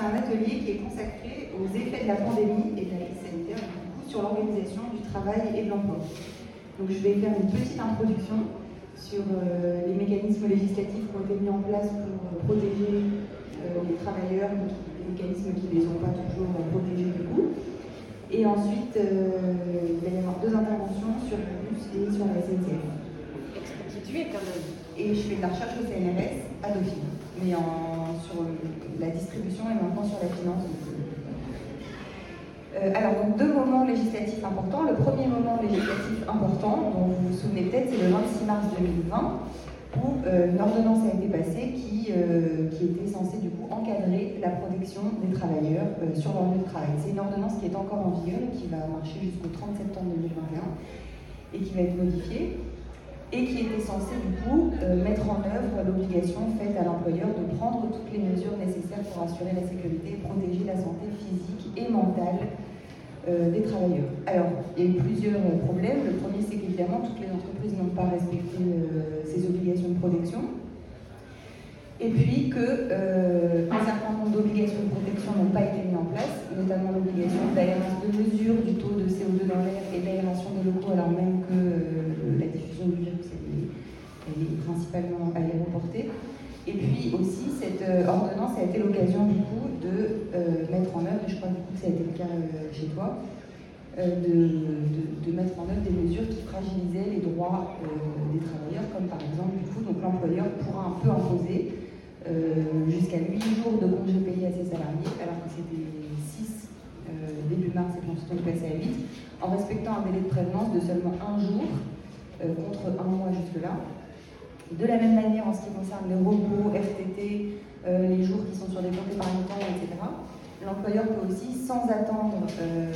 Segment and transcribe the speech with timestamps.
[0.00, 3.20] c'est un atelier qui est consacré aux effets de la pandémie et de la crise
[3.20, 3.64] sanitaire
[4.08, 5.98] sur l'organisation du travail et de l'emploi.
[6.78, 8.48] Donc je vais faire une petite introduction
[8.96, 12.96] sur euh, les mécanismes législatifs qui ont été mis en place pour euh, protéger
[13.60, 17.52] euh, les travailleurs, les mécanismes qui ne les ont pas toujours protégés du coup.
[18.32, 23.00] Et ensuite, il va y avoir deux interventions sur le bus et sur la SNCF.
[24.96, 27.10] Et je fais de la recherche au CNRS à Dauphine,
[27.42, 28.44] mais sur
[29.00, 30.64] la distribution et maintenant sur la finance.
[32.76, 34.84] Euh, alors, donc, deux moments législatifs importants.
[34.84, 39.40] Le premier moment législatif important, dont vous vous souvenez peut-être, c'est le 26 mars 2020,
[39.96, 44.38] où euh, une ordonnance a été passée qui, euh, qui, était censée du coup encadrer
[44.40, 46.90] la protection des travailleurs sur leur lieu de travail.
[47.02, 50.62] C'est une ordonnance qui est encore en vigueur qui va marcher jusqu'au 30 septembre 2021
[51.52, 52.56] et qui va être modifiée
[53.32, 54.72] et qui était censée du coup
[55.04, 59.54] mettre en œuvre l'obligation faite à l'employeur de prendre toutes les mesures nécessaires pour assurer
[59.54, 62.50] la sécurité et protéger la santé physique et mentale
[63.28, 64.08] euh, des travailleurs.
[64.26, 66.08] Alors, il y a eu plusieurs euh, problèmes.
[66.08, 70.40] Le premier, c'est qu'évidemment, toutes les entreprises n'ont pas respecté euh, ces obligations de protection.
[72.00, 76.96] Et puis qu'un certain nombre d'obligations de protection n'ont pas été mises en place, notamment
[76.96, 81.12] l'obligation d'aération de mesure du taux de CO2 dans l'air et d'aération des locaux, alors
[81.12, 83.28] même que la diffusion du virus
[84.24, 86.08] elle est principalement aéroportée.
[86.66, 91.00] Et puis aussi, cette euh, ordonnance a été l'occasion du coup de euh, mettre en
[91.00, 93.18] œuvre, et je crois du coup que ça a été le cas euh, chez toi,
[93.96, 97.76] de, mettre en œuvre des mesures qui fragilisaient les droits
[98.32, 101.74] des travailleurs, comme par exemple du coup, donc l'employeur pourra un peu imposer
[102.88, 105.84] jusqu'à 8 jours de congés payés à ses salariés, alors que c'était
[106.32, 106.68] 6
[107.50, 108.88] début mars et ensuite on passé à 8,
[109.42, 111.68] en respectant un délai de prévenance de seulement un jour
[112.40, 113.74] contre un mois jusque-là.
[114.78, 118.56] De la même manière, en ce qui concerne les robots, FTT, euh, les jours qui
[118.56, 119.98] sont sur des comptes épargne-temps, etc.,
[120.64, 122.92] l'employeur peut aussi, sans attendre, euh,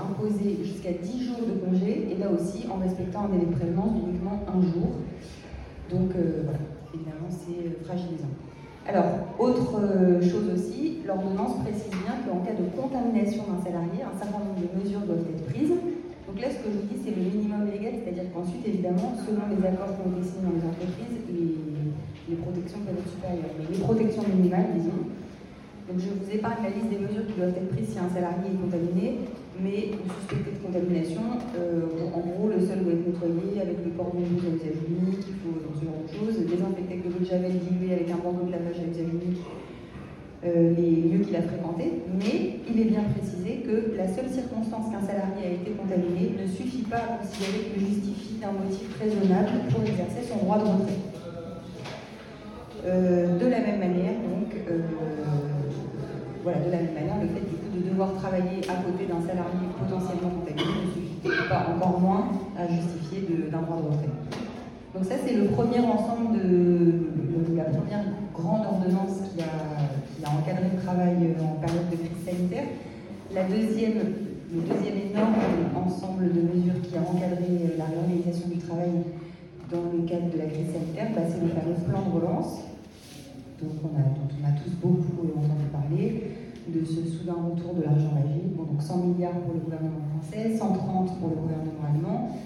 [0.00, 3.92] imposer jusqu'à 10 jours de congé, et là aussi en respectant un délai de prévenance
[3.92, 4.96] d'uniquement un jour.
[5.90, 6.64] Donc euh, voilà,
[6.94, 8.32] évidemment, c'est fragilisant.
[8.88, 9.04] Alors,
[9.38, 9.76] autre
[10.22, 14.82] chose aussi, l'ordonnance précise bien qu'en cas de contamination d'un salarié, un certain nombre de
[14.82, 15.76] mesures doivent être prises.
[16.30, 19.50] Donc là, ce que je vous dis, c'est le minimum légal, c'est-à-dire qu'ensuite, évidemment, selon
[19.50, 23.50] les accords qui ont été signés dans les entreprises, les, protections peuvent être supérieures.
[23.58, 25.10] Mais les protections minimales, disons.
[25.90, 28.46] Donc je vous épargne la liste des mesures qui doivent être prises si un salarié
[28.46, 29.26] est contaminé,
[29.58, 34.14] mais suspecté de contamination, euh, en gros, le sol doit être nettoyé avec le port
[34.14, 37.58] d'une blouse à unique, il faut ce genre de choses, désinfecter avec l'eau de javel
[37.58, 38.86] diluée avec un bandeau de lavage à
[40.42, 44.90] euh, les lieux qu'il a fréquentés, mais il est bien précisé que la seule circonstance
[44.90, 49.68] qu'un salarié a été contaminé ne suffit pas à considérer qu'il justifie d'un motif raisonnable
[49.68, 51.00] pour exercer son droit de retrait.
[52.86, 54.80] Euh, de la même manière, donc, euh,
[56.42, 60.40] voilà, de la même manière, le fait de devoir travailler à côté d'un salarié potentiellement
[60.40, 64.08] contaminé ne suffit pas encore moins à justifier d'un droit de retrait.
[64.94, 70.30] Donc ça, c'est le premier ensemble de, la première grande ordonnance qui a il a
[70.36, 72.68] encadré le travail euh, en période de crise sanitaire.
[73.32, 75.40] La deuxième, le deuxième énorme
[75.72, 79.00] ensemble de mesures qui a encadré euh, la réorganisation du travail
[79.72, 82.68] dans le cadre de la crise sanitaire, bah, c'est le fameux plan de relance,
[83.62, 86.36] donc on a, dont on a tous beaucoup entendu parler,
[86.68, 88.56] de ce soudain retour de l'argent magique.
[88.56, 92.36] donc 100 milliards pour le gouvernement français, 130 pour le gouvernement allemand.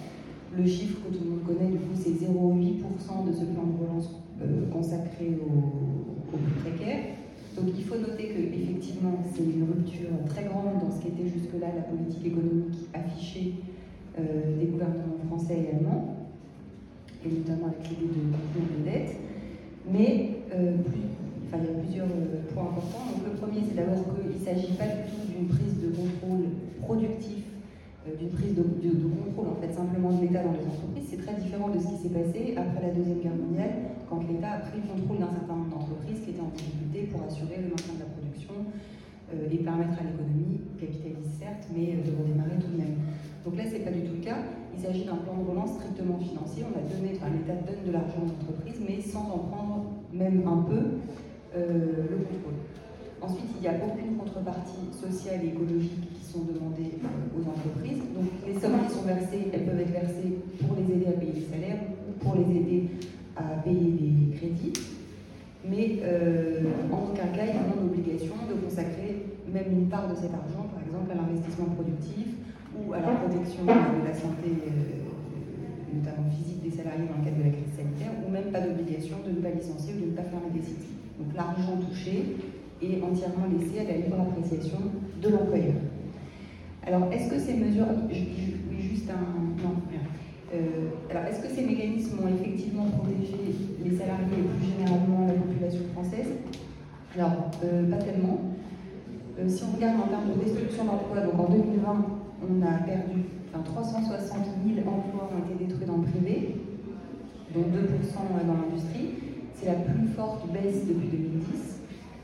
[0.56, 3.74] Le chiffre que tout le monde connaît, du coup, c'est 0,8% de ce plan de
[3.82, 7.23] relance euh, consacré aux plus précaires.
[7.56, 11.68] Donc il faut noter qu'effectivement, c'est une rupture très grande dans ce qui était jusque-là
[11.74, 13.54] la politique économique affichée
[14.18, 16.16] euh, des gouvernements français et allemands,
[17.24, 19.16] et notamment avec l'idée de contenir de dette.
[19.90, 20.76] Mais euh,
[21.52, 23.06] il y a plusieurs euh, points importants.
[23.24, 26.50] Le premier, c'est d'abord qu'il ne s'agit pas du tout d'une prise de contrôle
[26.82, 27.43] productif
[28.04, 31.72] d'une prise de, contrôle en fait simplement de l'État dans les entreprises, c'est très différent
[31.72, 34.92] de ce qui s'est passé après la Deuxième Guerre mondiale, quand l'État a pris le
[34.92, 38.10] contrôle d'un certain nombre d'entreprises qui étaient en difficulté pour assurer le maintien de la
[38.12, 38.68] production
[39.32, 43.00] euh, et permettre à l'économie, capitaliste certes, mais euh, de redémarrer tout de même.
[43.40, 44.52] Donc là, ce n'est pas du tout le cas.
[44.76, 46.68] Il s'agit d'un plan de relance strictement financier.
[46.68, 50.44] On a donné, enfin, l'État donne de l'argent aux entreprises, mais sans en prendre même
[50.44, 51.00] un peu
[51.54, 52.58] le contrôle.
[53.22, 58.02] Ensuite, il n'y a aucune contrepartie sociale et écologique sont demandées euh, aux entreprises.
[58.10, 61.34] Donc, les sommes qui sont versées, elles peuvent être versées pour les aider à payer
[61.38, 62.90] les salaires ou pour les aider
[63.36, 64.74] à payer des crédits.
[65.62, 70.34] Mais euh, en aucun cas, ils n'ont l'obligation de consacrer même une part de cet
[70.34, 72.34] argent, par exemple, à l'investissement productif
[72.74, 75.06] ou à la protection de la santé, euh,
[75.94, 79.22] notamment physique, des salariés dans le cadre de la crise sanitaire, ou même pas d'obligation
[79.22, 80.90] de ne pas licencier ou de ne pas fermer des sites.
[81.22, 82.34] Donc l'argent touché
[82.82, 84.90] et entièrement laissé à la libre appréciation
[85.22, 85.78] de l'employeur.
[86.86, 87.86] Alors, est-ce que ces mesures.
[88.08, 88.28] Oui,
[88.78, 89.62] juste un.
[89.62, 89.76] Non,
[90.52, 95.34] euh, alors, est-ce que ces mécanismes ont effectivement protégé les salariés et plus généralement la
[95.34, 96.28] population française?
[97.16, 98.38] Alors, euh, pas tellement.
[99.38, 102.06] Euh, si on regarde en termes de destruction d'emplois, donc en 2020,
[102.44, 106.56] on a perdu, enfin 360 000 emplois ont été détruits dans le privé,
[107.54, 109.14] dont 2% dans l'industrie.
[109.54, 111.73] C'est la plus forte baisse depuis 2010.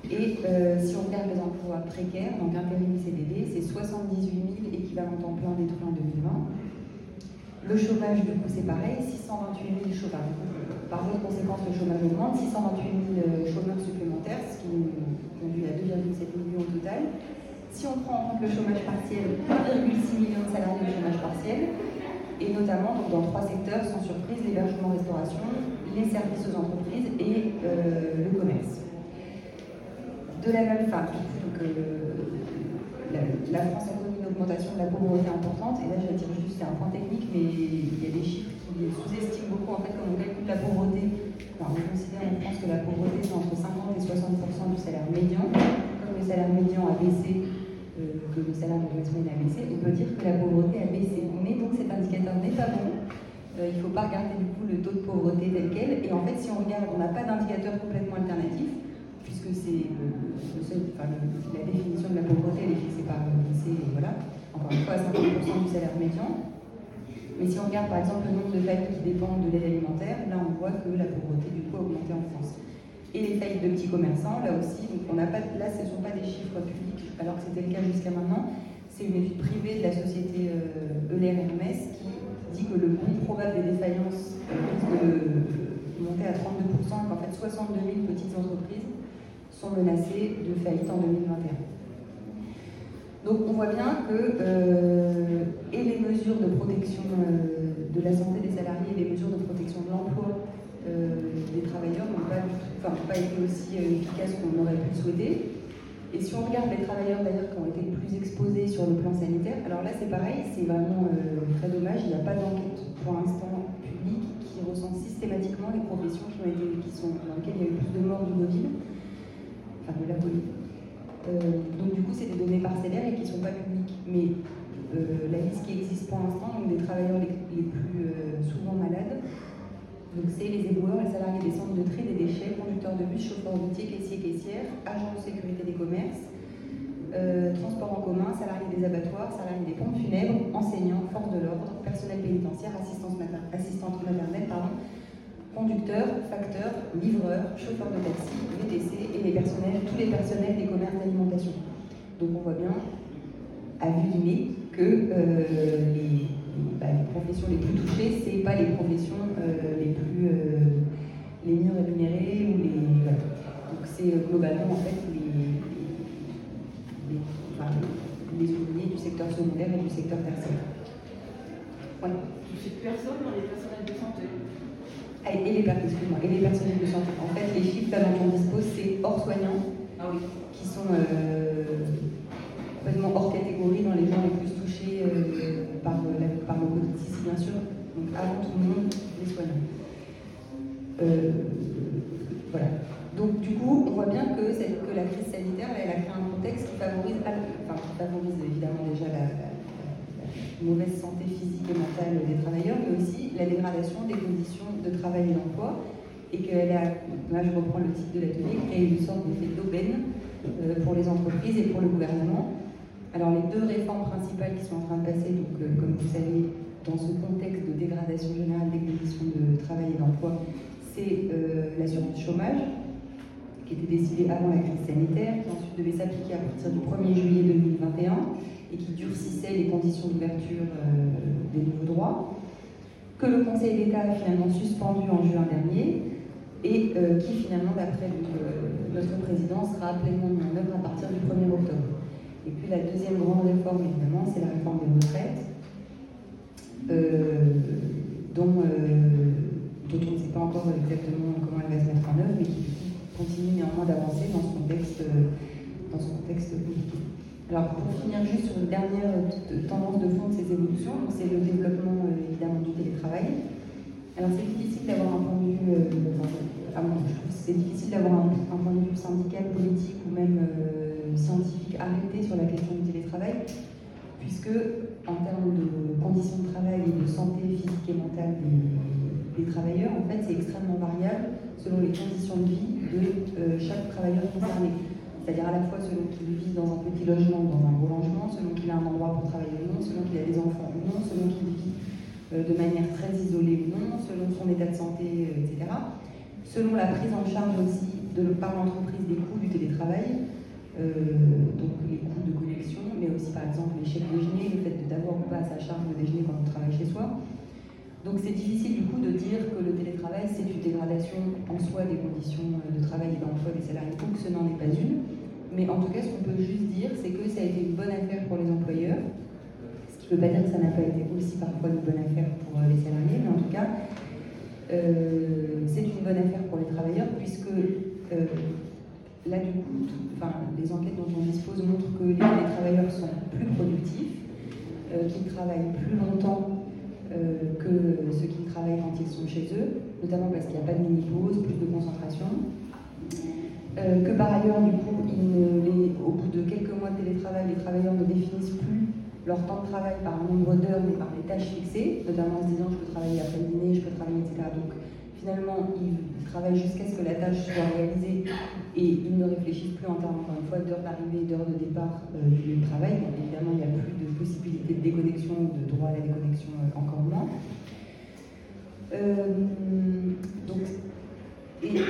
[0.08, 5.20] Et euh, si on regarde les emplois précaires, donc intérim CDD, c'est 78 000 équivalents
[5.20, 7.68] temps plein détruits en 2020.
[7.68, 10.32] Le chômage, du coup, c'est pareil, 628 000 chômeurs.
[10.88, 12.80] Par voie conséquence, le chômage augmente, 628
[13.12, 14.72] 000 euh, chômeurs supplémentaires, ce qui
[15.36, 17.12] conduit à 2,7 millions au total.
[17.70, 21.60] Si on prend en compte le chômage partiel, 1,6 million de salariés de chômage partiel,
[22.40, 25.44] et notamment dans trois secteurs sans surprise, l'hébergement-restauration,
[25.94, 28.89] les services aux entreprises et euh, le commerce
[30.40, 32.20] de la même euh,
[33.52, 36.64] la, France a connu une augmentation de la pauvreté importante, et là dire juste, c'est
[36.64, 40.14] un point technique, mais il y a des chiffres qui sous-estiment beaucoup en fait comme
[40.14, 41.02] on calcule la pauvreté.
[41.60, 45.44] on considère en France que la pauvreté c'est entre 50 et 60% du salaire médian.
[45.52, 47.44] Comme le salaire médian a baissé,
[48.00, 50.88] euh, que le salaire de moyenne a baissé, on peut dire que la pauvreté a
[50.88, 51.20] baissé.
[51.44, 53.04] Mais donc cet indicateur n'est pas bon.
[53.60, 55.90] Euh, il ne faut pas regarder du coup le taux de pauvreté tel quel.
[56.00, 58.89] Et en fait, si on regarde, on n'a pas d'indicateur complètement alternatif
[59.40, 59.88] puisque c'est
[61.56, 64.12] la définition de la pauvreté, elle est fixée par l'INSEE, et voilà,
[64.52, 66.28] encore une fois, à 50% du salaire médian.
[67.40, 70.28] Mais si on regarde par exemple le nombre de familles qui dépendent de l'aide alimentaire,
[70.28, 72.60] là on voit que la pauvreté du coup a augmenté en France.
[73.16, 76.04] Et les faillites de petits commerçants, là aussi, donc on pas, là ce ne sont
[76.04, 78.52] pas des chiffres publics, alors que c'était le cas jusqu'à maintenant.
[78.92, 82.12] C'est une étude privée de la société euh, Euler Hermès qui
[82.52, 87.80] dit que le coût probable des défaillances risque de monter à 32%, qu'en fait 62
[87.80, 88.99] 000 petites entreprises
[89.60, 91.70] sont menacés de faillite en 2021.
[93.24, 98.40] Donc on voit bien que euh, et les mesures de protection euh, de la santé
[98.40, 100.40] des salariés et les mesures de protection de l'emploi
[100.88, 102.40] euh, des travailleurs n'ont pas,
[102.88, 105.32] pas, été aussi efficaces qu'on aurait pu le souhaiter.
[106.14, 109.12] Et si on regarde les travailleurs d'ailleurs qui ont été plus exposés sur le plan
[109.12, 111.06] sanitaire, alors là c'est pareil, c'est vraiment
[111.60, 116.26] très dommage, il n'y a pas d'enquête pour l'instant publique qui recense systématiquement les professions
[116.34, 118.74] qui sont, dans lesquelles il y a eu plus de morts du Covid
[119.98, 120.14] de la
[121.28, 121.38] euh,
[121.76, 123.94] donc du coup, c'est des données parcellaires et qui ne sont pas publiques.
[124.06, 124.32] Mais
[124.96, 129.20] euh, la liste qui existe pour l'instant, donc des travailleurs les, plus euh, souvent malades,
[130.16, 133.30] donc c'est les éboueurs, les salariés des centres de tri des déchets, conducteurs de bus,
[133.30, 136.26] chauffeurs routiers, caissiers, caissières, agents de sécurité des commerces,
[137.62, 142.18] transports en commun, salariés des abattoirs, salariés des pompes funèbres, enseignants, forces de l'ordre, personnel
[142.26, 144.74] pénitentiaire, assistante maternelle, pardon,
[145.54, 150.94] conducteurs, facteurs, livreurs, chauffeurs de taxi, VTC et les personnels, tous les personnels des commerces
[150.94, 151.52] d'alimentation.
[152.20, 152.74] Donc on voit bien,
[153.80, 155.42] à vue du nez, que euh,
[156.80, 160.84] bah, les, professions les plus touchées, ce pas les professions euh, les plus euh,
[161.44, 162.70] les mieux rémunérées ou les.
[162.70, 165.20] Donc c'est globalement en fait les,
[168.38, 170.79] les, ouvriers du secteur secondaire et du secteur tertiaire.
[172.00, 172.14] Voilà.
[172.48, 174.24] Touche personne dans les personnels de santé
[175.28, 177.12] et les, et les personnels de santé.
[177.20, 180.20] En fait, les chiffres dont on dispose, c'est hors soignants, ah oui.
[180.52, 181.84] qui sont euh,
[182.78, 186.96] complètement hors catégorie dans les gens les plus touchés euh, par, la, par le Covid
[186.96, 187.60] ici, bien sûr.
[187.96, 189.68] Donc avant tout le monde, les soignants.
[191.02, 191.30] Euh,
[192.50, 192.66] voilà.
[193.16, 196.34] Donc du coup, on voit bien que, que la crise sanitaire, elle a créé un
[196.34, 199.28] contexte qui favorise, enfin, qui favorise évidemment déjà la
[200.64, 205.30] mauvaise santé physique et mentale des travailleurs, mais aussi la dégradation des conditions de travail
[205.30, 205.80] et d'emploi,
[206.32, 206.84] et qu'elle a,
[207.32, 210.14] là je reprends le titre de l'atelier, créé une sorte d'effet d'aubaine
[210.46, 212.52] euh, pour les entreprises et pour le gouvernement.
[213.14, 216.12] Alors les deux réformes principales qui sont en train de passer, donc euh, comme vous
[216.12, 216.54] savez,
[216.86, 220.40] dans ce contexte de dégradation générale des conditions de travail et d'emploi,
[220.94, 222.62] c'est euh, l'assurance chômage,
[223.66, 227.14] qui était décidée avant la crise sanitaire, qui ensuite devait s'appliquer à partir du 1er
[227.14, 228.14] juillet 2021
[228.72, 232.34] et qui durcissait les conditions d'ouverture euh, des nouveaux droits,
[233.18, 236.02] que le Conseil d'État a finalement suspendu en juin dernier
[236.62, 241.08] et euh, qui finalement, d'après euh, notre président, sera pleinement mis en œuvre à partir
[241.08, 242.00] du 1er octobre.
[242.46, 245.44] Et puis la deuxième grande réforme, évidemment, c'est la réforme des retraites,
[248.34, 248.64] dont, dont,
[249.92, 252.64] on ne sait pas encore exactement comment elle va se mettre en œuvre, mais qui
[253.16, 254.89] continue néanmoins d'avancer dans ce contexte,
[258.42, 259.12] sur une dernière
[259.68, 263.44] tendance de fond de ces évolutions, c'est le développement euh, évidemment du télétravail.
[264.16, 266.00] Alors, c'est difficile d'avoir un point de vue euh,
[267.30, 272.36] c'est difficile d'avoir un, point de vue syndical, politique ou même euh, scientifique arrêté sur
[272.36, 273.34] la question du télétravail,
[274.20, 274.50] puisque
[275.06, 278.36] en termes de conditions de travail et de santé physique et mentale
[279.36, 283.88] des, travailleurs, en fait, c'est extrêmement variable selon les conditions de vie de euh, chaque
[283.90, 284.68] travailleur concerné.
[285.22, 288.26] C'est-à-dire à la fois selon qu'il vit dans un petit logement, dans un gros logement,
[288.28, 290.80] selon qu'il a un endroit pour travailler ou non, selon qu'il a des enfants ou
[290.84, 291.74] non, selon qu'il vit
[292.32, 295.04] euh, de manière très isolée ou non, selon son état de santé,
[295.36, 295.70] etc
[296.50, 297.94] selon la prise en charge aussi
[298.40, 300.26] par l'entreprise des coûts du télétravail,
[300.78, 300.92] euh,
[301.54, 305.16] donc les coûts de connexion, mais aussi par exemple les chèques déjeuner, le fait d'avoir
[305.16, 307.22] ou pas à sa charge le déjeuner quand on travaille chez soi.
[308.04, 311.82] Donc c'est difficile du coup de dire que le télétravail c'est une dégradation en soi
[311.84, 315.04] des conditions de travail et d'emploi des salariés ou que ce n'en est pas une.
[315.52, 317.74] Mais en tout cas, ce qu'on peut juste dire, c'est que ça a été une
[317.74, 319.02] bonne affaire pour les employeurs,
[319.88, 322.00] ce qui ne veut pas dire que ça n'a pas été aussi parfois une bonne
[322.00, 323.66] affaire pour les salariés, mais en tout cas,
[324.72, 328.26] euh, c'est une bonne affaire pour les travailleurs puisque euh,
[329.26, 333.46] là du coup, enfin, les enquêtes dont on dispose montrent que les, travailleurs sont plus
[333.46, 334.14] productifs,
[334.94, 336.59] euh, qu'ils travaillent plus longtemps
[337.10, 340.78] que ceux qui travaillent quand ils sont chez eux, notamment parce qu'il n'y a pas
[340.78, 342.26] de mini-pause, plus de concentration.
[343.76, 344.94] que par ailleurs, du coup,
[346.06, 348.86] au bout de quelques mois de télétravail, les travailleurs ne définissent plus
[349.26, 352.48] leur temps de travail par nombre d'heures, mais par des tâches fixées, notamment en se
[352.48, 354.48] disant je peux travailler après le dîner, je peux travailler, etc.
[354.54, 354.72] Donc
[355.18, 358.24] finalement, ils travaillent jusqu'à ce que la tâche soit réalisée
[358.76, 362.02] et ils ne réfléchissent plus en termes, encore une fois, d'heures d'arrivée, d'heures de départ
[362.14, 363.02] euh, du travail.
[363.02, 366.50] Donc évidemment, il n'y a plus de possibilité de déconnexion, de droit à la déconnexion
[366.60, 367.28] euh, encore moins.
[368.92, 369.34] Euh,
[370.46, 370.62] donc,
[371.62, 371.80] et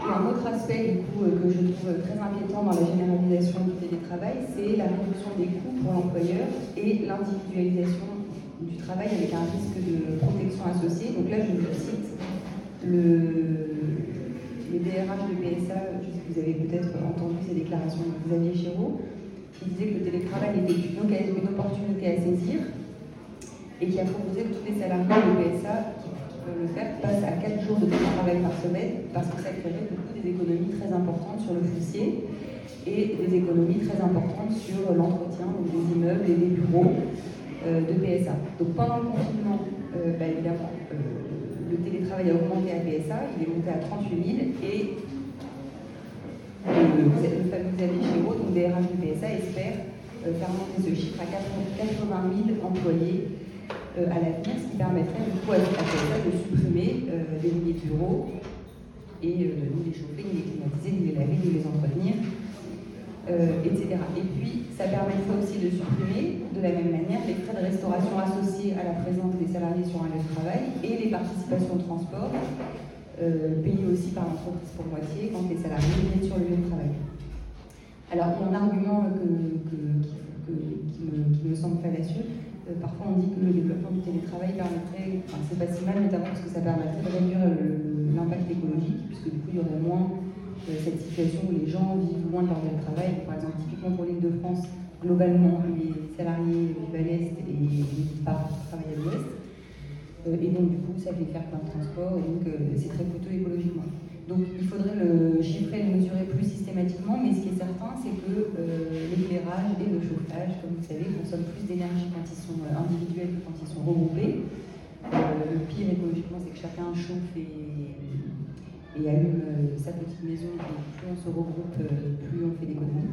[0.00, 3.86] un autre aspect du coup, euh, que je trouve très inquiétant dans la généralisation du
[3.86, 8.08] télétravail, c'est la réduction des coûts pour l'employeur et l'individualisation
[8.60, 11.10] du travail avec un risque de protection associé.
[11.16, 12.08] Donc là, je vous cite
[12.86, 13.68] le,
[14.76, 19.00] DRH de PSA, je sais que vous avez peut-être entendu ces déclarations de Xavier Chéreau,
[19.56, 22.60] qui disait que le télétravail était une, opportunité à saisir
[23.80, 25.96] et qui a proposé que tous les salariés de PSA
[26.60, 30.12] le faire passe à 4 jours de télétravail par semaine parce que ça créerait beaucoup
[30.16, 32.24] des économies très importantes sur le foncier
[32.86, 36.92] et des économies très importantes sur l'entretien des immeubles et des bureaux
[37.66, 38.32] euh, de PSA.
[38.58, 39.60] Donc pendant le confinement,
[39.96, 40.70] euh, bah, évidemment,
[41.78, 44.94] le télétravail a augmenté à PSA, il est monté à 38 000 et
[46.66, 47.10] le,
[47.50, 49.88] fameux Xavier Chéreau, donc DRH du PSA, espère
[50.22, 51.46] faire monter ce chiffre à 80
[52.46, 53.28] 000 employés
[53.98, 57.80] euh, à l'avenir, ce qui permettrait du coup à, ça de supprimer euh, les milliers
[57.80, 58.28] de bureaux
[59.22, 62.14] et euh, de ni les chauffer, ni les climatiser, ni les laver, ni les entretenir,
[63.26, 63.98] etc.
[64.16, 68.16] Et puis, ça permettrait aussi de supprimer de la même manière les frais de restauration
[68.18, 71.82] associés à la présence des salariés sur un lieu de travail et les participations de
[71.82, 72.30] transport
[73.18, 76.94] payées aussi par l'entreprise pour moitié quand les salariés viennent sur le lieu de travail.
[78.10, 79.04] Alors, il argument
[80.48, 82.24] qui, me, semble fallacieux,
[82.68, 86.02] euh, parfois, on dit que le développement du télétravail permettrait, enfin, c'est pas si mal,
[86.02, 87.38] notamment parce que ça permettrait de réduire
[88.16, 90.27] l'impact écologique, puisque du coup, il y aurait moins euh,
[90.66, 93.24] cette situation où les gens vivent loin de leur lieu de travail.
[93.26, 94.66] Par exemple, typiquement pour l'île de France,
[95.02, 99.28] globalement, les salariés vivent à l'est et ils partent travailler à l'ouest.
[100.26, 102.42] Euh, et donc, du coup, ça fait faire plein de transports, et donc
[102.76, 103.86] c'est très coûteux écologiquement.
[104.28, 107.96] Donc il faudrait le chiffrer et le mesurer plus systématiquement, mais ce qui est certain,
[107.96, 112.36] c'est que euh, l'éclairage et le chauffage, comme vous savez, consomment plus d'énergie quand ils
[112.36, 114.44] sont euh, individuels que quand ils sont regroupés.
[115.08, 117.57] Euh, le pire écologiquement, c'est que chacun chauffe et,
[119.06, 123.12] allume sa petite maison, et plus on se regroupe, plus on fait d'économies.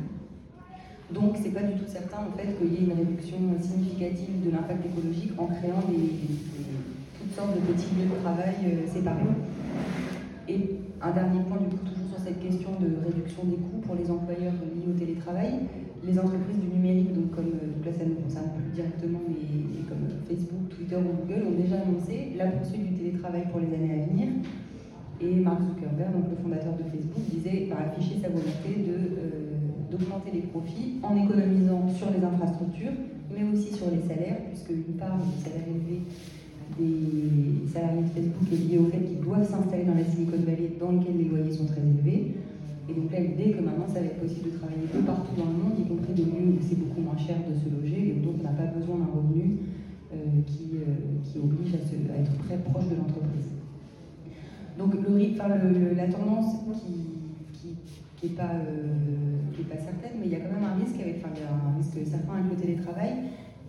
[1.13, 4.49] Donc c'est pas du tout certain en fait qu'il y ait une réduction significative de
[4.49, 8.55] l'impact écologique en créant toutes sortes de petits lieux de travail
[8.87, 9.29] séparés.
[10.49, 13.95] Et un dernier point, du coup, toujours sur cette question de réduction des coûts pour
[13.95, 15.69] les employeurs liés au télétravail.
[16.05, 20.05] Les entreprises du numérique, donc comme donc là ça ne concerne plus directement, mais comme
[20.29, 24.05] Facebook, Twitter ou Google, ont déjà annoncé la poursuite du télétravail pour les années à
[24.05, 24.27] venir.
[25.21, 29.55] Et Mark Zuckerberg, donc le fondateur de Facebook, disait, afficher sa volonté euh,
[29.89, 32.97] d'augmenter les profits en économisant sur les infrastructures,
[33.31, 36.03] mais aussi sur les salaires, puisque une part des salaires élevés
[36.79, 40.75] des salariés de Facebook est lié au fait qu'ils doivent s'installer dans la Silicon Valley
[40.79, 42.35] dans lequel les loyers sont très élevés.
[42.89, 45.33] Et donc là, l'idée est que maintenant, ça va être possible de travailler peu partout
[45.37, 48.13] dans le monde, y compris de lieux où c'est beaucoup moins cher de se loger,
[48.13, 49.57] et donc on n'a pas besoin d'un revenu
[50.13, 51.81] euh, qui, euh, qui, oblige à,
[52.19, 53.54] être très proche de l'entreprise.
[54.77, 56.55] Donc le, enfin, le, la tendance
[58.19, 61.31] qui n'est euh, pas certaine, mais il y a quand même un risque, avec, enfin,
[61.31, 63.13] un risque certain avec le télétravail,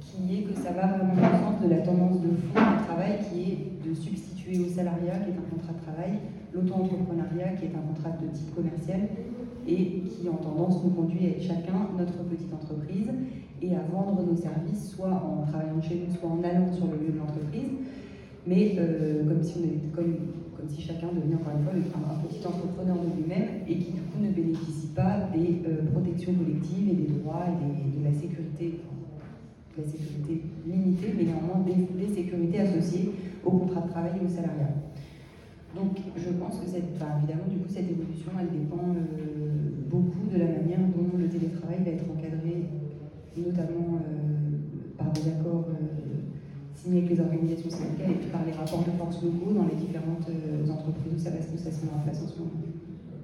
[0.00, 2.84] qui est que ça va vraiment dans le sens de la tendance de fond du
[2.86, 6.12] travail qui est de substituer au salariat, qui est un contrat de travail,
[6.54, 9.00] l'auto-entrepreneuriat, qui est un contrat de type commercial,
[9.66, 13.10] et qui en tendance nous conduit à être chacun notre petite entreprise
[13.62, 16.98] et à vendre nos services, soit en travaillant chez nous, soit en allant sur le
[16.98, 17.70] lieu de l'entreprise,
[18.46, 20.14] mais euh, comme, si on était, comme,
[20.68, 24.20] si chacun devenait encore une fois un, petit entrepreneur de lui-même et qui du coup
[24.20, 28.80] ne bénéficie pas des euh, protections collectives et des droits et de la sécurité,
[29.76, 33.12] de la sécurité limitée, mais néanmoins des, sécurités associées
[33.44, 34.72] au contrat de travail et au salariat.
[35.74, 40.38] Donc je pense que cette, évidemment du coup cette évolution elle dépend euh, beaucoup de
[40.38, 42.64] la manière dont le télétravail va être encadré,
[43.36, 45.66] notamment euh, par des accords
[46.86, 49.74] signés avec les organisations syndicales et puis par les rapports de force locaux dans les
[49.74, 52.50] différentes euh, entreprises où ça va, se met en ce moment.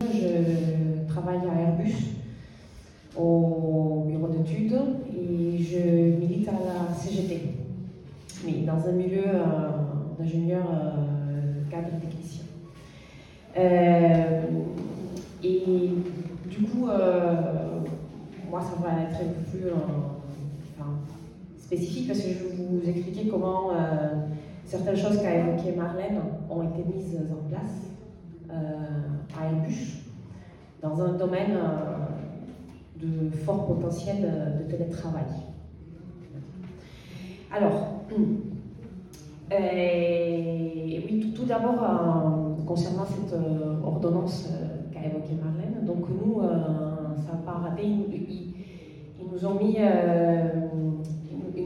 [0.00, 1.94] Je travaille à Airbus
[3.16, 4.74] au bureau d'études
[5.14, 7.42] et je milite à la CGT,
[8.44, 9.68] mais dans un milieu euh,
[10.18, 12.42] d'ingénieur euh, cadre technicien.
[13.56, 14.42] Euh,
[15.44, 15.62] et
[16.46, 17.34] du coup, euh,
[18.50, 19.70] moi, ça va être plus
[21.72, 24.26] spécifique parce que je vais vous expliquer comment euh,
[24.66, 27.88] certaines choses qu'a évoquées Marlène ont été mises en place
[28.50, 28.54] euh,
[29.38, 30.02] à Airbus
[30.82, 35.24] dans un domaine euh, de fort potentiel de, télétravail.
[37.50, 37.88] Alors,
[39.50, 43.34] oui, tout, d'abord, concernant cette
[43.84, 44.48] ordonnance
[44.92, 48.52] qu'a évoquée Marlène, donc nous, ça raté, ils, ils-
[49.32, 49.76] nous ont mis,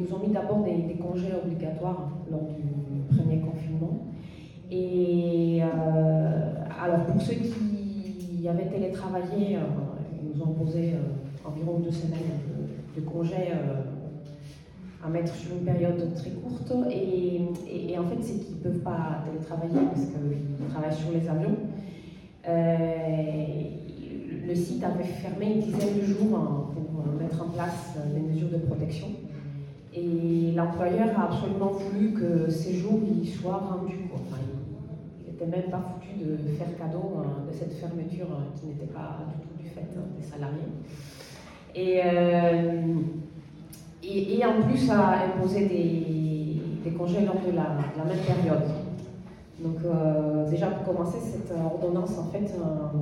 [0.08, 3.98] nous- ont mis d'abord des, congés obligatoires lors du premier confinement.
[4.70, 9.60] Et euh, alors, pour ceux qui avaient télétravaillé, euh,
[10.22, 12.20] ils nous ont posé euh, environ deux semaines
[12.96, 13.52] de, congés
[15.04, 16.72] à mettre sur une période très courte.
[16.90, 17.42] Et,
[17.92, 21.56] et- en fait, c'est qu'ils ne peuvent pas télétravailler parce qu'ils travaillent sur les avions.
[24.48, 28.48] Le site avait fermé une dizaine de jours hein, pour mettre en place des mesures
[28.48, 29.08] de protection.
[29.96, 34.10] Et l'employeur a absolument voulu que ces jours soient rendus.
[35.20, 38.92] il n'était même pas foutu de faire cadeau hein, de cette fermeture hein, qui n'était
[38.92, 40.60] pas du tout du fait hein, des salariés.
[41.74, 43.00] Et, euh,
[44.02, 48.62] et, en plus a imposé des, congés lors de la, même période.
[49.60, 52.98] Donc euh, déjà pour commencer, cette ordonnance, en fait, euh,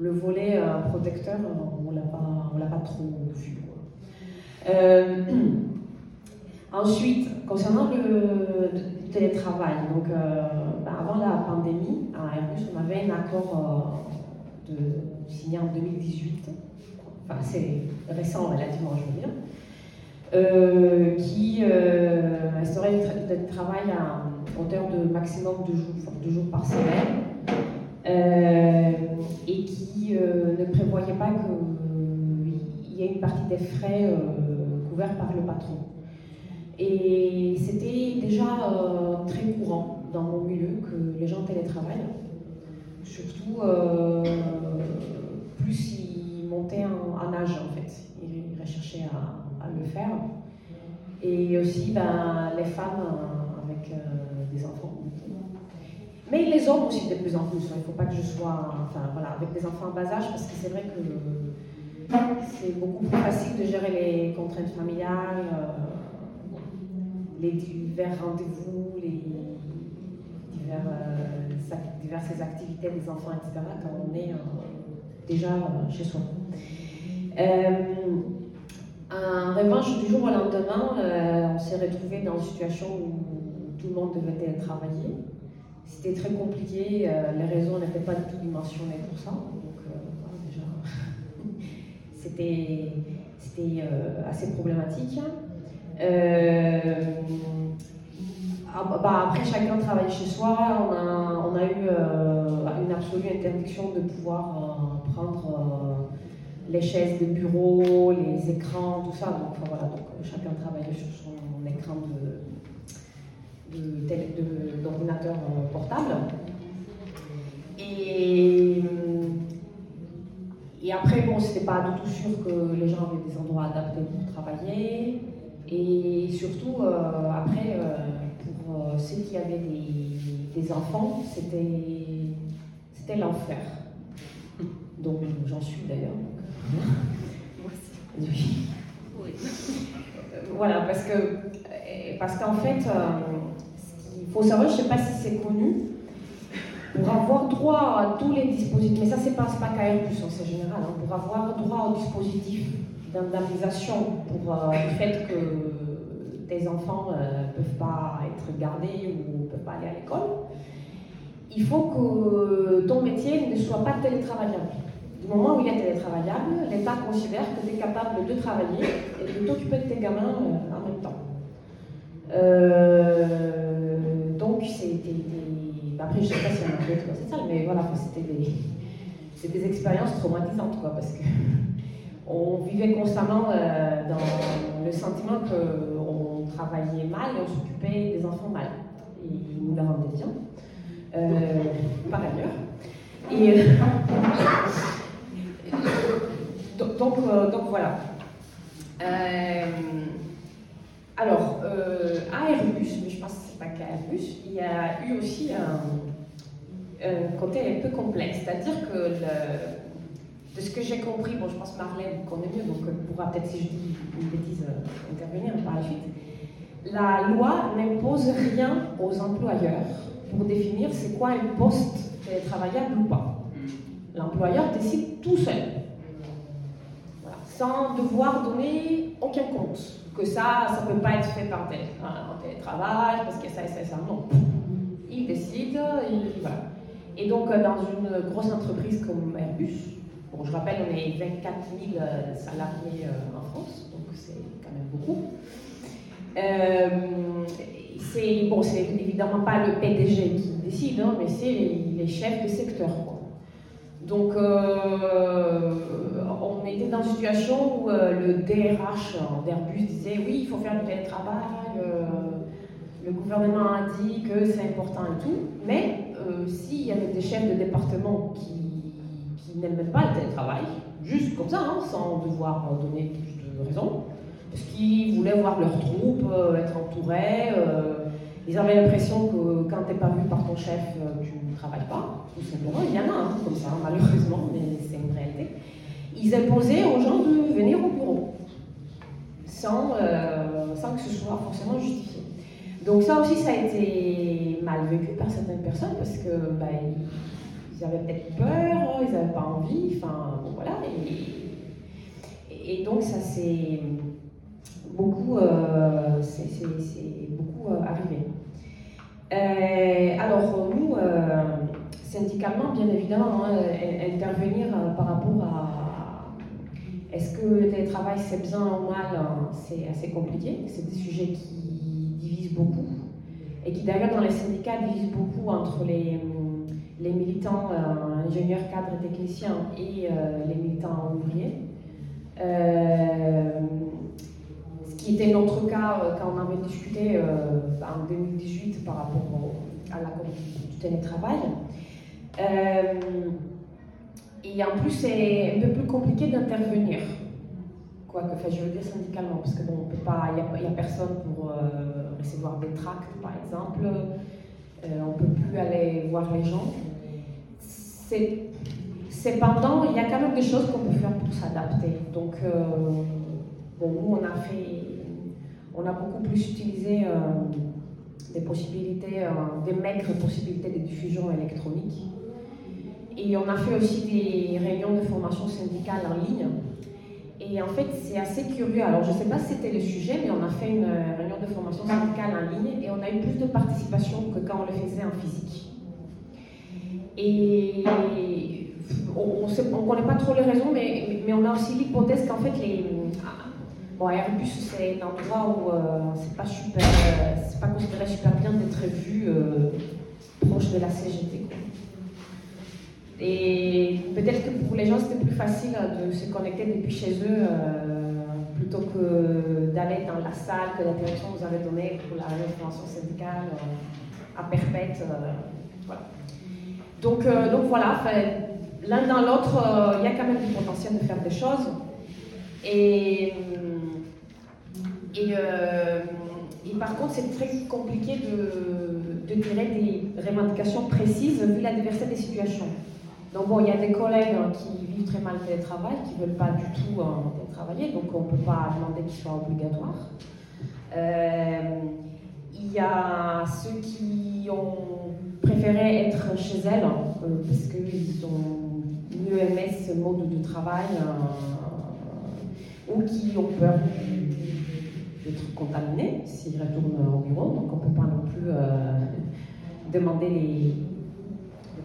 [0.00, 3.58] le volet euh, protecteur, euh, on on l'a pas trop vu.
[4.68, 5.24] Euh,
[6.72, 8.70] ensuite, concernant le,
[9.12, 10.42] télétravail, donc euh,
[10.84, 14.04] bah, avant la pandémie, à Airbus, on avait un accord
[14.68, 14.78] euh, de,
[15.32, 16.50] signé en 2018,
[17.24, 19.30] enfin c'est récent relativement, je veux dire,
[20.34, 21.64] euh, qui
[22.60, 27.24] instaurait le tra- le travail à hauteur de maximum deux jours, deux jours par semaine
[28.04, 34.10] et qui ne prévoyait pas qu'il y ait une partie des frais
[34.90, 35.76] couverts par le patron.
[36.78, 42.06] Et c'était déjà euh, très courant dans mon milieu que les gens télétravaillent.
[43.02, 44.22] Surtout, euh,
[45.56, 47.90] plus ils montaient en, âge en fait.
[48.22, 50.08] Ils recherchaient à, le faire.
[51.20, 53.90] Et aussi ben, les femmes euh, avec
[54.52, 54.94] des enfants.
[56.30, 57.64] Mais les hommes aussi de plus en plus.
[57.70, 57.76] hein.
[57.76, 60.28] Il ne faut pas que je sois enfin, voilà, avec des enfants en bas âge
[60.30, 62.16] parce que c'est vrai que
[62.60, 65.46] c'est beaucoup plus facile de gérer les contraintes familiales,
[67.40, 69.22] les divers rendez-vous, les
[70.52, 71.48] divers, euh,
[72.02, 73.64] diverses activités des enfants, etc.
[73.82, 74.34] quand on est
[75.28, 75.48] déjà
[75.90, 76.20] chez soi.
[77.38, 77.94] Euh,
[79.10, 83.88] en revanche, du jour au lendemain, euh, on s'est retrouvé dans une situation où tout
[83.88, 85.16] le monde devait télétravailler.
[85.86, 89.30] C'était très compliqué, euh, les réseaux n'étaient pas du tout dimensionnés pour ça.
[89.30, 89.78] Donc,
[90.46, 90.62] déjà,
[92.16, 92.92] c'était
[94.28, 95.20] assez problématique.
[96.00, 96.90] Euh,
[98.72, 100.56] ah, bah, après, chacun travaille chez soi.
[100.90, 106.10] On a, eu euh, une absolue interdiction de pouvoir euh, prendre
[106.70, 109.26] les chaises de bureau, les écrans, tout ça.
[109.26, 109.56] Donc,
[110.22, 111.96] chacun travaillait sur son écran
[114.82, 115.34] d'ordinateur
[115.72, 116.14] portable.
[117.78, 118.82] Et,
[120.82, 124.02] et après, bon, c'était pas du tout sûr que les gens avaient des endroits adaptés
[124.02, 125.22] pour travailler.
[125.70, 127.96] Et surtout, euh, après, euh,
[128.42, 133.56] pour euh, ceux qui avaient des, des enfants, c'était, l'enfer.
[134.98, 136.12] Donc, j'en suis d'ailleurs.
[137.58, 137.70] Moi
[138.20, 138.68] aussi.
[139.18, 139.30] Oui.
[140.56, 141.38] voilà, parce que
[142.18, 142.84] parce qu'en fait,
[144.20, 145.84] il faut savoir, je ne sais pas si c'est connu,
[146.94, 150.44] pour avoir droit à tous les dispositifs, mais ça c'est pas, pas plus en c'est
[150.44, 152.66] général, hein, pour avoir droit au dispositif
[153.12, 159.60] d'indemnisation pour le fait que tes enfants ne peuvent pas être gardés ou ne peuvent
[159.60, 160.28] pas aller à l'école,
[161.54, 164.68] il faut que ton métier ne soit pas télétravaillable.
[165.20, 168.84] Du moment où il est télétravaillable, l'État considère que tu es capable de travailler
[169.20, 171.16] et de t'occuper de tes gamins euh, en même temps.
[172.32, 173.98] Euh,
[174.38, 176.00] donc, c'était des.
[176.00, 178.26] Après, je ne sais pas si y en a d'autres comme ça, mais voilà, c'était
[178.26, 181.24] des, des expériences traumatisantes, quoi, parce que
[182.28, 188.50] on vivait constamment euh, dans le sentiment qu'on travaillait mal et on s'occupait des enfants
[188.52, 188.68] mal.
[189.24, 190.26] Et ils nous la rendaient bien.
[191.16, 191.64] Euh,
[192.10, 192.52] par ailleurs.
[193.30, 193.64] Et, euh,
[196.98, 197.14] donc,
[197.70, 197.98] voilà.
[201.16, 201.60] alors,
[202.32, 205.50] à Airbus, mais je pense que c'est pas qu'à Airbus, il y a eu aussi
[205.54, 205.80] un,
[207.38, 208.38] côté un peu complexe.
[208.44, 209.14] C'est-à-dire que
[210.58, 213.46] de ce que j'ai compris, bon, je pense Marlène connaît mieux, donc elle pourra peut-être,
[213.46, 214.64] si je dis une bêtise,
[215.12, 215.98] intervenir par la suite.
[216.92, 219.86] La loi n'impose rien aux employeurs
[220.30, 223.36] pour définir c'est quoi un poste télétravaillable ou pas.
[224.16, 225.62] L'employeur décide tout seul,
[227.46, 229.78] sans devoir donner aucun compte.
[230.16, 233.62] Que ça, ça ne peut pas être fait par tel, en télétravail, parce que ça
[233.62, 233.98] et ça et ça.
[234.08, 234.24] Non.
[235.08, 235.78] Il décide,
[236.10, 236.62] il, voilà.
[237.16, 239.97] Et donc, euh, dans une grosse entreprise comme Airbus,
[240.48, 241.56] je rappelle, on est 24
[241.92, 245.24] 000 euh, salariés euh, en France, donc c'est quand même beaucoup.
[246.36, 247.44] Euh,
[247.98, 252.88] c'est bon, évidemment pas le PDG qui décide, hein, mais c'est les, chefs de secteur.
[254.00, 254.32] Donc,
[256.40, 260.86] on était dans une situation où le DRH d'Airbus disait oui, il faut faire du
[260.86, 261.82] télétravail,
[263.04, 266.14] le gouvernement a dit que c'est important et tout, mais
[266.46, 268.67] s'il y avait des chefs de département qui,
[269.60, 270.62] n'aiment pas le télétravail,
[271.02, 274.04] juste comme ça, hein, sans devoir donner plus de raisons,
[274.50, 276.24] parce qu'ils voulaient voir leurs troupes,
[276.56, 277.52] être entourés,
[278.48, 281.54] ils avaient l'impression que quand tu n'es pas vu par ton chef, euh, tu ne
[281.54, 282.80] travailles pas, tout simplement.
[282.88, 285.56] Il y en a un comme ça, malheureusement, mais c'est une réalité.
[286.16, 288.34] Ils imposaient aux gens de venir au bureau,
[289.44, 292.22] sans, euh, sans que ce soit forcément justifié.
[292.86, 296.68] Donc ça aussi, ça a été mal vécu par certaines personnes parce que bah,
[297.78, 300.72] ils avaient peut-être peur, ils n'avaient pas envie, enfin bon voilà.
[302.50, 303.80] Et, donc ça s'est
[304.94, 306.20] beaucoup, euh,
[307.30, 308.26] beaucoup arrivé.
[309.32, 311.42] Euh, alors, nous, euh,
[312.04, 313.58] syndicalement, bien évidemment, hein,
[314.12, 316.34] intervenir euh, par rapport à
[317.12, 320.64] est-ce que le télétravail c'est bien ou mal, hein, c'est assez compliqué.
[320.66, 322.86] C'est des sujets qui divisent beaucoup
[323.66, 326.20] et qui d'ailleurs dans les syndicats divisent beaucoup entre les,
[327.00, 327.70] les militants
[328.26, 330.08] ingénieurs, cadres techniciens et
[330.48, 331.68] les militants ouvriers
[335.08, 339.54] qui était notre cas euh, quand on avait discuté euh, en 2018 par rapport
[339.90, 341.38] à la du télétravail.
[342.38, 343.00] Euh,
[344.44, 347.00] et en plus, c'est un peu plus compliqué d'intervenir.
[348.06, 349.88] Quoi que, enfin, je veux dire syndicalement, parce que bon,
[350.60, 351.52] n'y a, personne pour
[352.18, 353.86] recevoir des tracts, par exemple.
[354.84, 356.72] on ne peut plus aller voir les gens.
[359.10, 361.88] Cependant, il y a quand même des choses qu'on peut faire pour s'adapter.
[362.12, 362.36] Donc,
[363.78, 364.18] bon, nous,
[365.78, 369.30] on a beaucoup plus utilisé euh, des possibilités, euh,
[369.64, 372.10] des maigres possibilités de diffusion électronique.
[373.16, 376.46] Et on a fait aussi des réunions de formation syndicale en ligne.
[377.40, 378.82] Et en fait, c'est assez curieux.
[378.82, 381.16] Alors, je ne sais pas si c'était le sujet, mais on a fait une euh,
[381.16, 384.60] réunion de formation syndicale en ligne et on a eu plus de participation que quand
[384.62, 385.67] on le faisait en physique.
[387.20, 387.84] Et
[389.16, 392.52] on ne connaît pas trop les raisons, mais, mais on a aussi l'hypothèse qu'en fait,
[392.60, 392.84] les,
[393.98, 398.52] Bon, Airbus, c'est un endroit où euh, c'est pas super, euh, pas considéré super bien
[398.52, 399.70] d'être vu euh,
[400.48, 401.46] proche de la CGT.
[403.20, 407.48] Et peut-être que pour les gens, c'était plus facile de se connecter depuis chez eux
[408.54, 412.22] plutôt que d'aller dans la salle que la direction nous avait donnée pour la
[412.56, 413.48] formation syndicale
[414.36, 415.02] à perpète.
[415.86, 416.02] voilà.
[417.02, 418.00] Donc, donc voilà,
[418.86, 421.68] l'un dans l'autre, il y a quand même du potentiel de faire des choses.
[422.64, 423.32] Et
[425.18, 426.00] euh,
[426.78, 432.66] par contre, c'est très compliqué de, tirer des revendications précises vu la diversité des situations.
[433.34, 436.14] Donc bon, il y a des collègues hein, qui vivent très mal le télétravail, qui
[436.14, 439.34] ne veulent pas du tout euh, travailler, donc on ne peut pas demander qu'il soit
[439.34, 440.08] obligatoire.
[440.96, 441.60] Euh,
[442.54, 445.12] il y a ceux qui ont
[445.58, 448.82] préféré être chez elles euh, parce qu'ils ont
[449.24, 450.86] mieux aimé ce mode de travail
[452.88, 453.74] ou qui ont peur
[455.24, 457.50] d'être contaminés s'ils retournent au bureau.
[457.50, 458.50] Donc on ne peut pas non plus
[459.92, 460.74] demander les,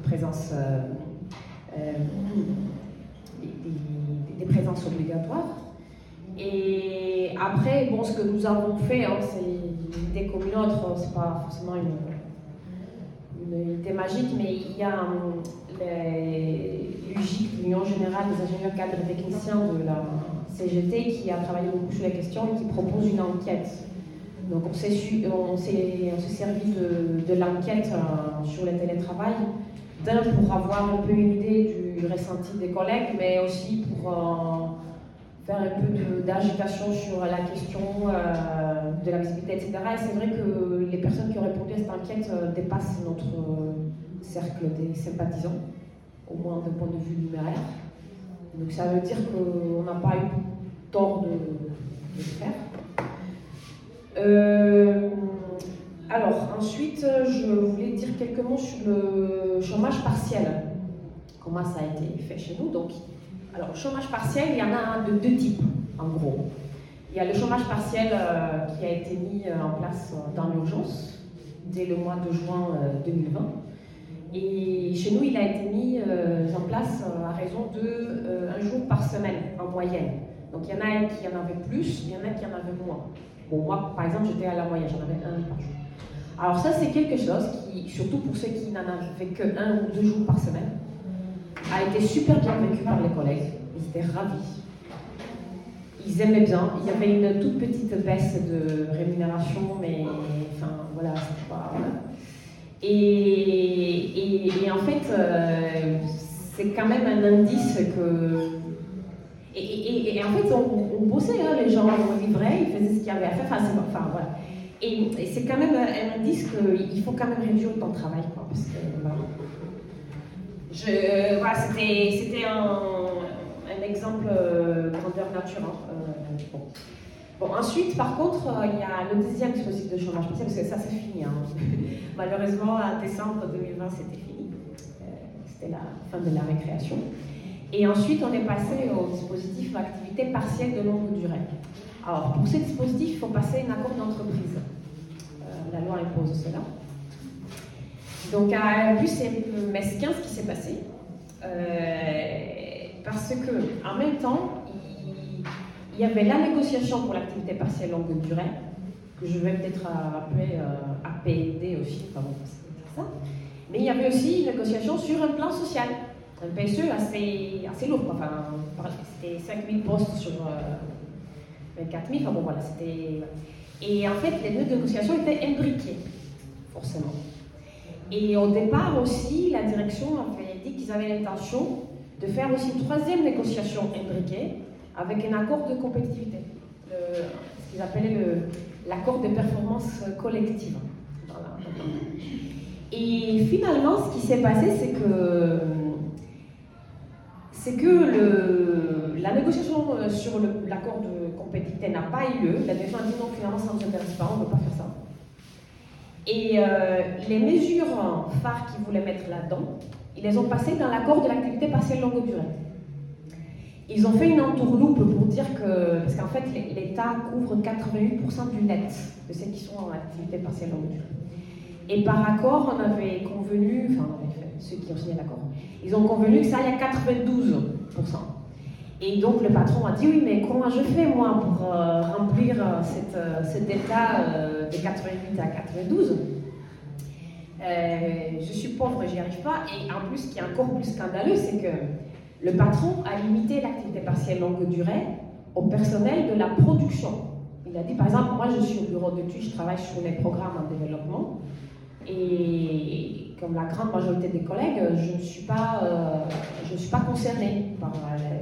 [0.04, 1.94] présences euh,
[4.40, 5.58] des, présences obligatoires.
[6.38, 10.86] Et après, bon, ce que nous avons fait, hein, c'est une idée comme une autre,
[10.88, 12.13] hein, c'est pas forcément une,
[13.46, 15.08] une, idée magique, mais il y a
[17.16, 20.06] l'UGIC, l'Union Générale des ingénieurs cadres techniciens de la
[20.54, 23.70] CGT, qui a travaillé beaucoup sur la question et qui propose une enquête.
[24.50, 24.92] Donc on s'est
[26.30, 29.34] servi de, de l'enquête euh, sur le télétravail
[30.06, 34.63] d'un pour avoir un peu une idée du ressenti des collègues, mais aussi pour euh,
[35.46, 39.72] faire un peu d'agitation sur la question euh, de la visibilité, etc.
[39.94, 43.26] Et c'est vrai que les personnes qui ont répondu à cette enquête euh, dépassent notre
[44.22, 45.60] cercle des sympathisants,
[46.30, 47.60] au moins d'un point de vue numéraire.
[48.56, 50.30] Donc ça veut dire qu'on n'a pas eu
[50.92, 51.70] tort de, de
[52.18, 52.54] le faire.
[56.10, 60.46] Alors, ensuite, je voulais dire quelques mots sur le chômage partiel.
[61.44, 62.92] Comment ça a été fait chez nous Donc,
[63.56, 65.62] alors, chômage partiel, il y en a de deux types,
[66.00, 66.50] en gros.
[67.12, 70.36] Il y a le chômage partiel euh, qui a été mis euh, en place euh,
[70.36, 71.20] dans l'urgence
[71.68, 73.40] dès le mois de juin 2020.
[74.34, 76.00] Et chez nous, il a été mis
[76.56, 80.12] en place à raison de un jour par semaine en moyenne.
[80.52, 82.50] Donc il y en a qui en avaient plus, il y en a qui en
[82.50, 83.06] avaient moins.
[83.50, 85.72] Bon, moi, par exemple, j'étais à la moyenne, j'en avais un par jour.
[86.38, 89.96] Alors ça, c'est quelque chose qui, surtout pour ceux qui n'en avaient que un ou
[89.96, 90.70] deux jours par semaine,
[91.74, 93.54] a été super bien vécu par les collègues.
[93.76, 94.62] Ils étaient ravis.
[96.06, 96.72] Ils aimaient bien.
[96.82, 100.06] Il y avait une toute petite baisse de rémunération, mais
[100.56, 101.72] enfin voilà, c'est pas.
[102.86, 105.98] Et, et, en fait, euh,
[106.56, 108.60] c'est quand même un indice que.
[109.56, 111.86] Et, en fait, on, bossait, hein, les gens
[112.20, 113.46] livraient, ils faisaient ce qu'il y avait à faire.
[113.46, 114.30] Enfin, enfin voilà.
[114.82, 118.24] Et, c'est quand même un indice qu'il faut quand même réduire de travail.
[118.34, 118.78] Quoi, parce que,
[120.74, 125.62] c'était un, exemple euh, grandeur nature.
[125.62, 126.58] Hein, euh,
[127.40, 127.54] bon.
[127.54, 130.66] ensuite, par contre, euh, il y a le deuxième dispositif de chômage partiel, parce que
[130.66, 131.24] ça, c'est fini.
[131.24, 131.34] Hein.
[132.18, 134.52] Malheureusement, en décembre 2020, c'était fini.
[135.46, 135.82] c'était la
[136.12, 136.98] fin de la récréation.
[137.72, 141.42] Et ensuite, on est passé au dispositif d'activité partielle de longue durée.
[142.08, 144.58] Alors, pour ce dispositif, il faut passer un accord d'entreprise
[145.74, 146.60] la loi impose cela.
[148.34, 149.30] Donc à plus c'est
[149.72, 150.80] mesquin ce qui s'est passé,
[151.46, 154.66] euh, parce que en même temps,
[155.96, 158.50] il, y avait la négociation pour l'activité partielle longue durée,
[159.22, 163.04] que je vais peut-être appeler euh, APD aussi, ça.
[163.72, 165.90] Mais il y avait aussi une négociation sur un plan social,
[166.44, 168.46] un PSE assez, assez lourd, enfin,
[169.22, 170.32] c'était 5000 postes sur
[171.78, 173.22] 24 euh, 000, enfin bon voilà, c'était...
[173.80, 175.98] Et en fait, les deux négociations étaient imbriquées,
[176.74, 177.14] forcément.
[178.16, 181.80] Et au départ aussi, la direction avait dit qu'ils avaient l'intention
[182.22, 184.60] de faire aussi une troisième négociation imbriquée
[184.96, 186.38] avec un accord de compétitivité,
[186.88, 188.44] ce qu'ils appelaient
[188.88, 190.78] l'accord de performance collective.
[192.92, 195.60] Et finalement, ce qui s'est passé, c'est que
[197.52, 200.34] c'est que la négociation euh, sur
[200.68, 202.58] l'accord de compétitivité n'a pas eu lieu.
[202.68, 204.58] La direction a dit non, finalement, ça ne nous intéresse pas, on ne veut pas
[204.58, 204.93] faire ça.
[206.26, 209.80] Et euh, les mesures phares qu'ils voulaient mettre là-dedans,
[210.16, 212.40] ils les ont passées dans l'accord de l'activité partielle longue durée.
[213.90, 218.64] Ils ont fait une entourloupe pour dire que, parce qu'en fait, l'État couvre 88% du
[218.64, 218.94] net
[219.28, 221.04] de ceux qui sont en activité partielle longue durée.
[221.90, 224.08] Et par accord, on avait convenu, enfin,
[224.60, 225.40] ceux qui ont signé l'accord,
[225.84, 228.33] ils ont convenu que ça aille à 92%.
[229.06, 232.56] Et donc le patron a dit oui, mais comment je fais moi pour euh, remplir
[232.58, 236.20] euh, cette, euh, cet état de 88 à 92
[237.60, 239.66] Je suis pauvre, j'y arrive pas.
[239.68, 241.68] Et en plus, ce qui est encore plus scandaleux, c'est que
[242.42, 245.08] le patron a limité l'activité partielle longue durée
[245.54, 247.10] au personnel de la production.
[247.70, 250.14] Il a dit par exemple, moi je suis au bureau d'études, je travaille sur les
[250.14, 251.40] programmes en développement.
[252.08, 256.24] Et comme la grande majorité des collègues, je ne suis pas, euh,
[256.72, 257.92] je suis pas concernée par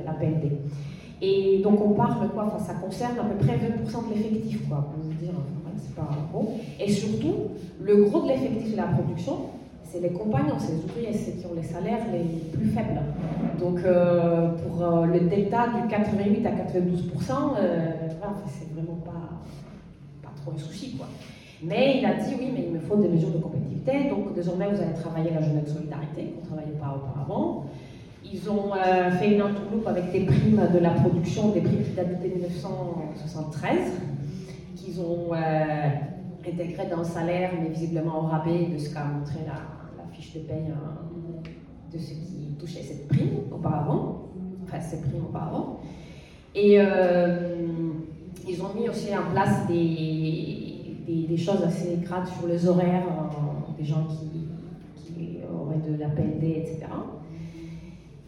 [0.06, 0.52] la, PND.
[1.22, 2.46] Et donc on parle quoi?
[2.46, 4.92] Enfin, Ça concerne à peu près 20% de l'effectif, quoi.
[4.94, 5.34] Pour vous dire,
[5.78, 6.50] c'est pas bon.
[6.80, 7.36] Et surtout,
[7.82, 9.38] le gros de l'effectif de la production,
[9.84, 13.02] c'est les compagnons, c'est les ouvriers, c'est qui ont les salaires les plus faibles.
[13.60, 17.12] Donc euh, pour euh, le delta du 88 à 92
[17.60, 17.92] euh,
[18.48, 19.42] c'est vraiment pas,
[20.22, 20.96] pas trop un souci.
[20.96, 21.08] Quoi.
[21.64, 24.70] Mais il a dit oui, mais il me faut des mesures de compétitivité, donc désormais
[24.70, 27.66] vous allez travailler la journée de solidarité, qu'on ne travaillait pas auparavant.
[28.24, 28.72] Ils ont
[29.20, 33.78] fait une entourloupe avec des primes de la production, des primes qui datent de 1973,
[34.76, 35.34] qu'ils ont
[36.48, 39.54] intégré dans le salaire, mais visiblement au rabais de ce qu'a montré la,
[40.12, 40.98] fiche de paye hein,
[41.94, 44.30] de ceux qui touchaient cette prime auparavant,
[44.64, 45.80] enfin cette prime auparavant.
[46.54, 47.56] Et euh,
[48.48, 50.71] ils ont mis aussi en place des,
[51.08, 54.28] des, choses assez crades sur les horaires euh, des gens qui,
[55.54, 56.86] auraient de la PND, etc.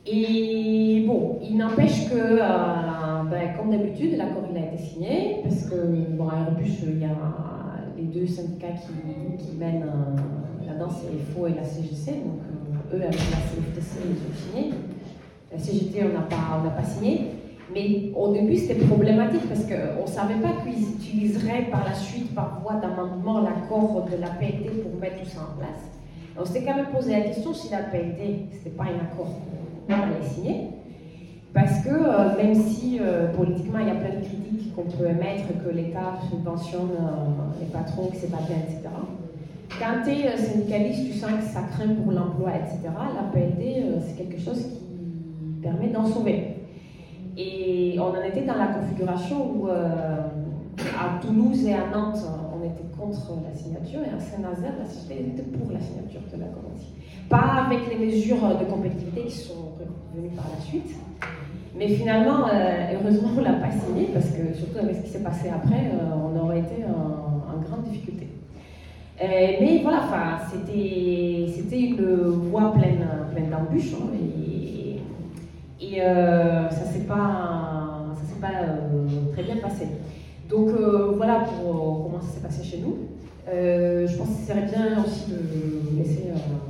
[0.06, 5.64] Et bon, il n'empêche que, euh, ben, comme d'habitude, l'accord il a été signé, parce
[5.70, 5.76] que
[6.18, 7.16] bon, à Airbus, il y a
[7.98, 8.74] les deux syndicats
[9.38, 9.86] qui, mènent
[10.66, 12.12] là-dedans, c'est FO et la CGC.
[12.12, 12.42] Donc,
[12.92, 14.74] euh, eux, avec la CFTC, ils ont signé.
[15.52, 17.43] La CGT, on n'a pas, pas signé.
[17.74, 22.34] Mais au début, c'était problématique parce qu'on ne savait pas qu'ils utiliseraient par la suite,
[22.34, 25.82] par voie d'amendement, l'accord de la PND pour mettre tout ça en place.
[26.38, 29.30] On s'était quand même posé la question si la PND, ce n'était pas un accord
[29.88, 30.70] qu'on allait signer.
[31.54, 35.06] Parce que euh, même si euh, politiquement il y a plein de critiques qu'on peut
[35.06, 36.90] émettre, que l'État subventionne
[37.60, 38.90] les patrons, que c'est pas bien, etc.
[39.80, 42.80] Quand tu es euh, syndicaliste, tu sens que ça craint pour l'emploi, etc.
[42.94, 46.53] La euh, c'est quelque chose qui permet d'en sauver.
[47.38, 50.18] Et on en était dans la configuration où, euh,
[51.00, 55.26] à Toulouse et à Nantes, on était contre la signature, et à Saint-Nazaire, la société
[55.34, 56.92] était pour la signature de la convention.
[57.30, 59.74] Pas avec les mesures de compétitivité qui sont
[60.16, 60.96] venues par la suite,
[61.76, 62.46] mais finalement,
[62.94, 65.92] heureusement, on ne l'a pas signé, parce que surtout avec ce qui s'est passé après,
[66.14, 68.28] on aurait été en grande difficulté.
[69.22, 69.28] Euh,
[69.62, 70.02] mais voilà,
[70.52, 73.94] c'était une voie pleine, pleine d'embûches.
[73.94, 74.10] Hein,
[75.84, 79.88] et, euh, ça s'est pas, ça pas euh, très bien passé.
[80.50, 80.70] Donc
[81.16, 82.96] voilà pour comment ça s'est passé chez nous.
[83.48, 86.30] je pense que serait bien aussi de laisser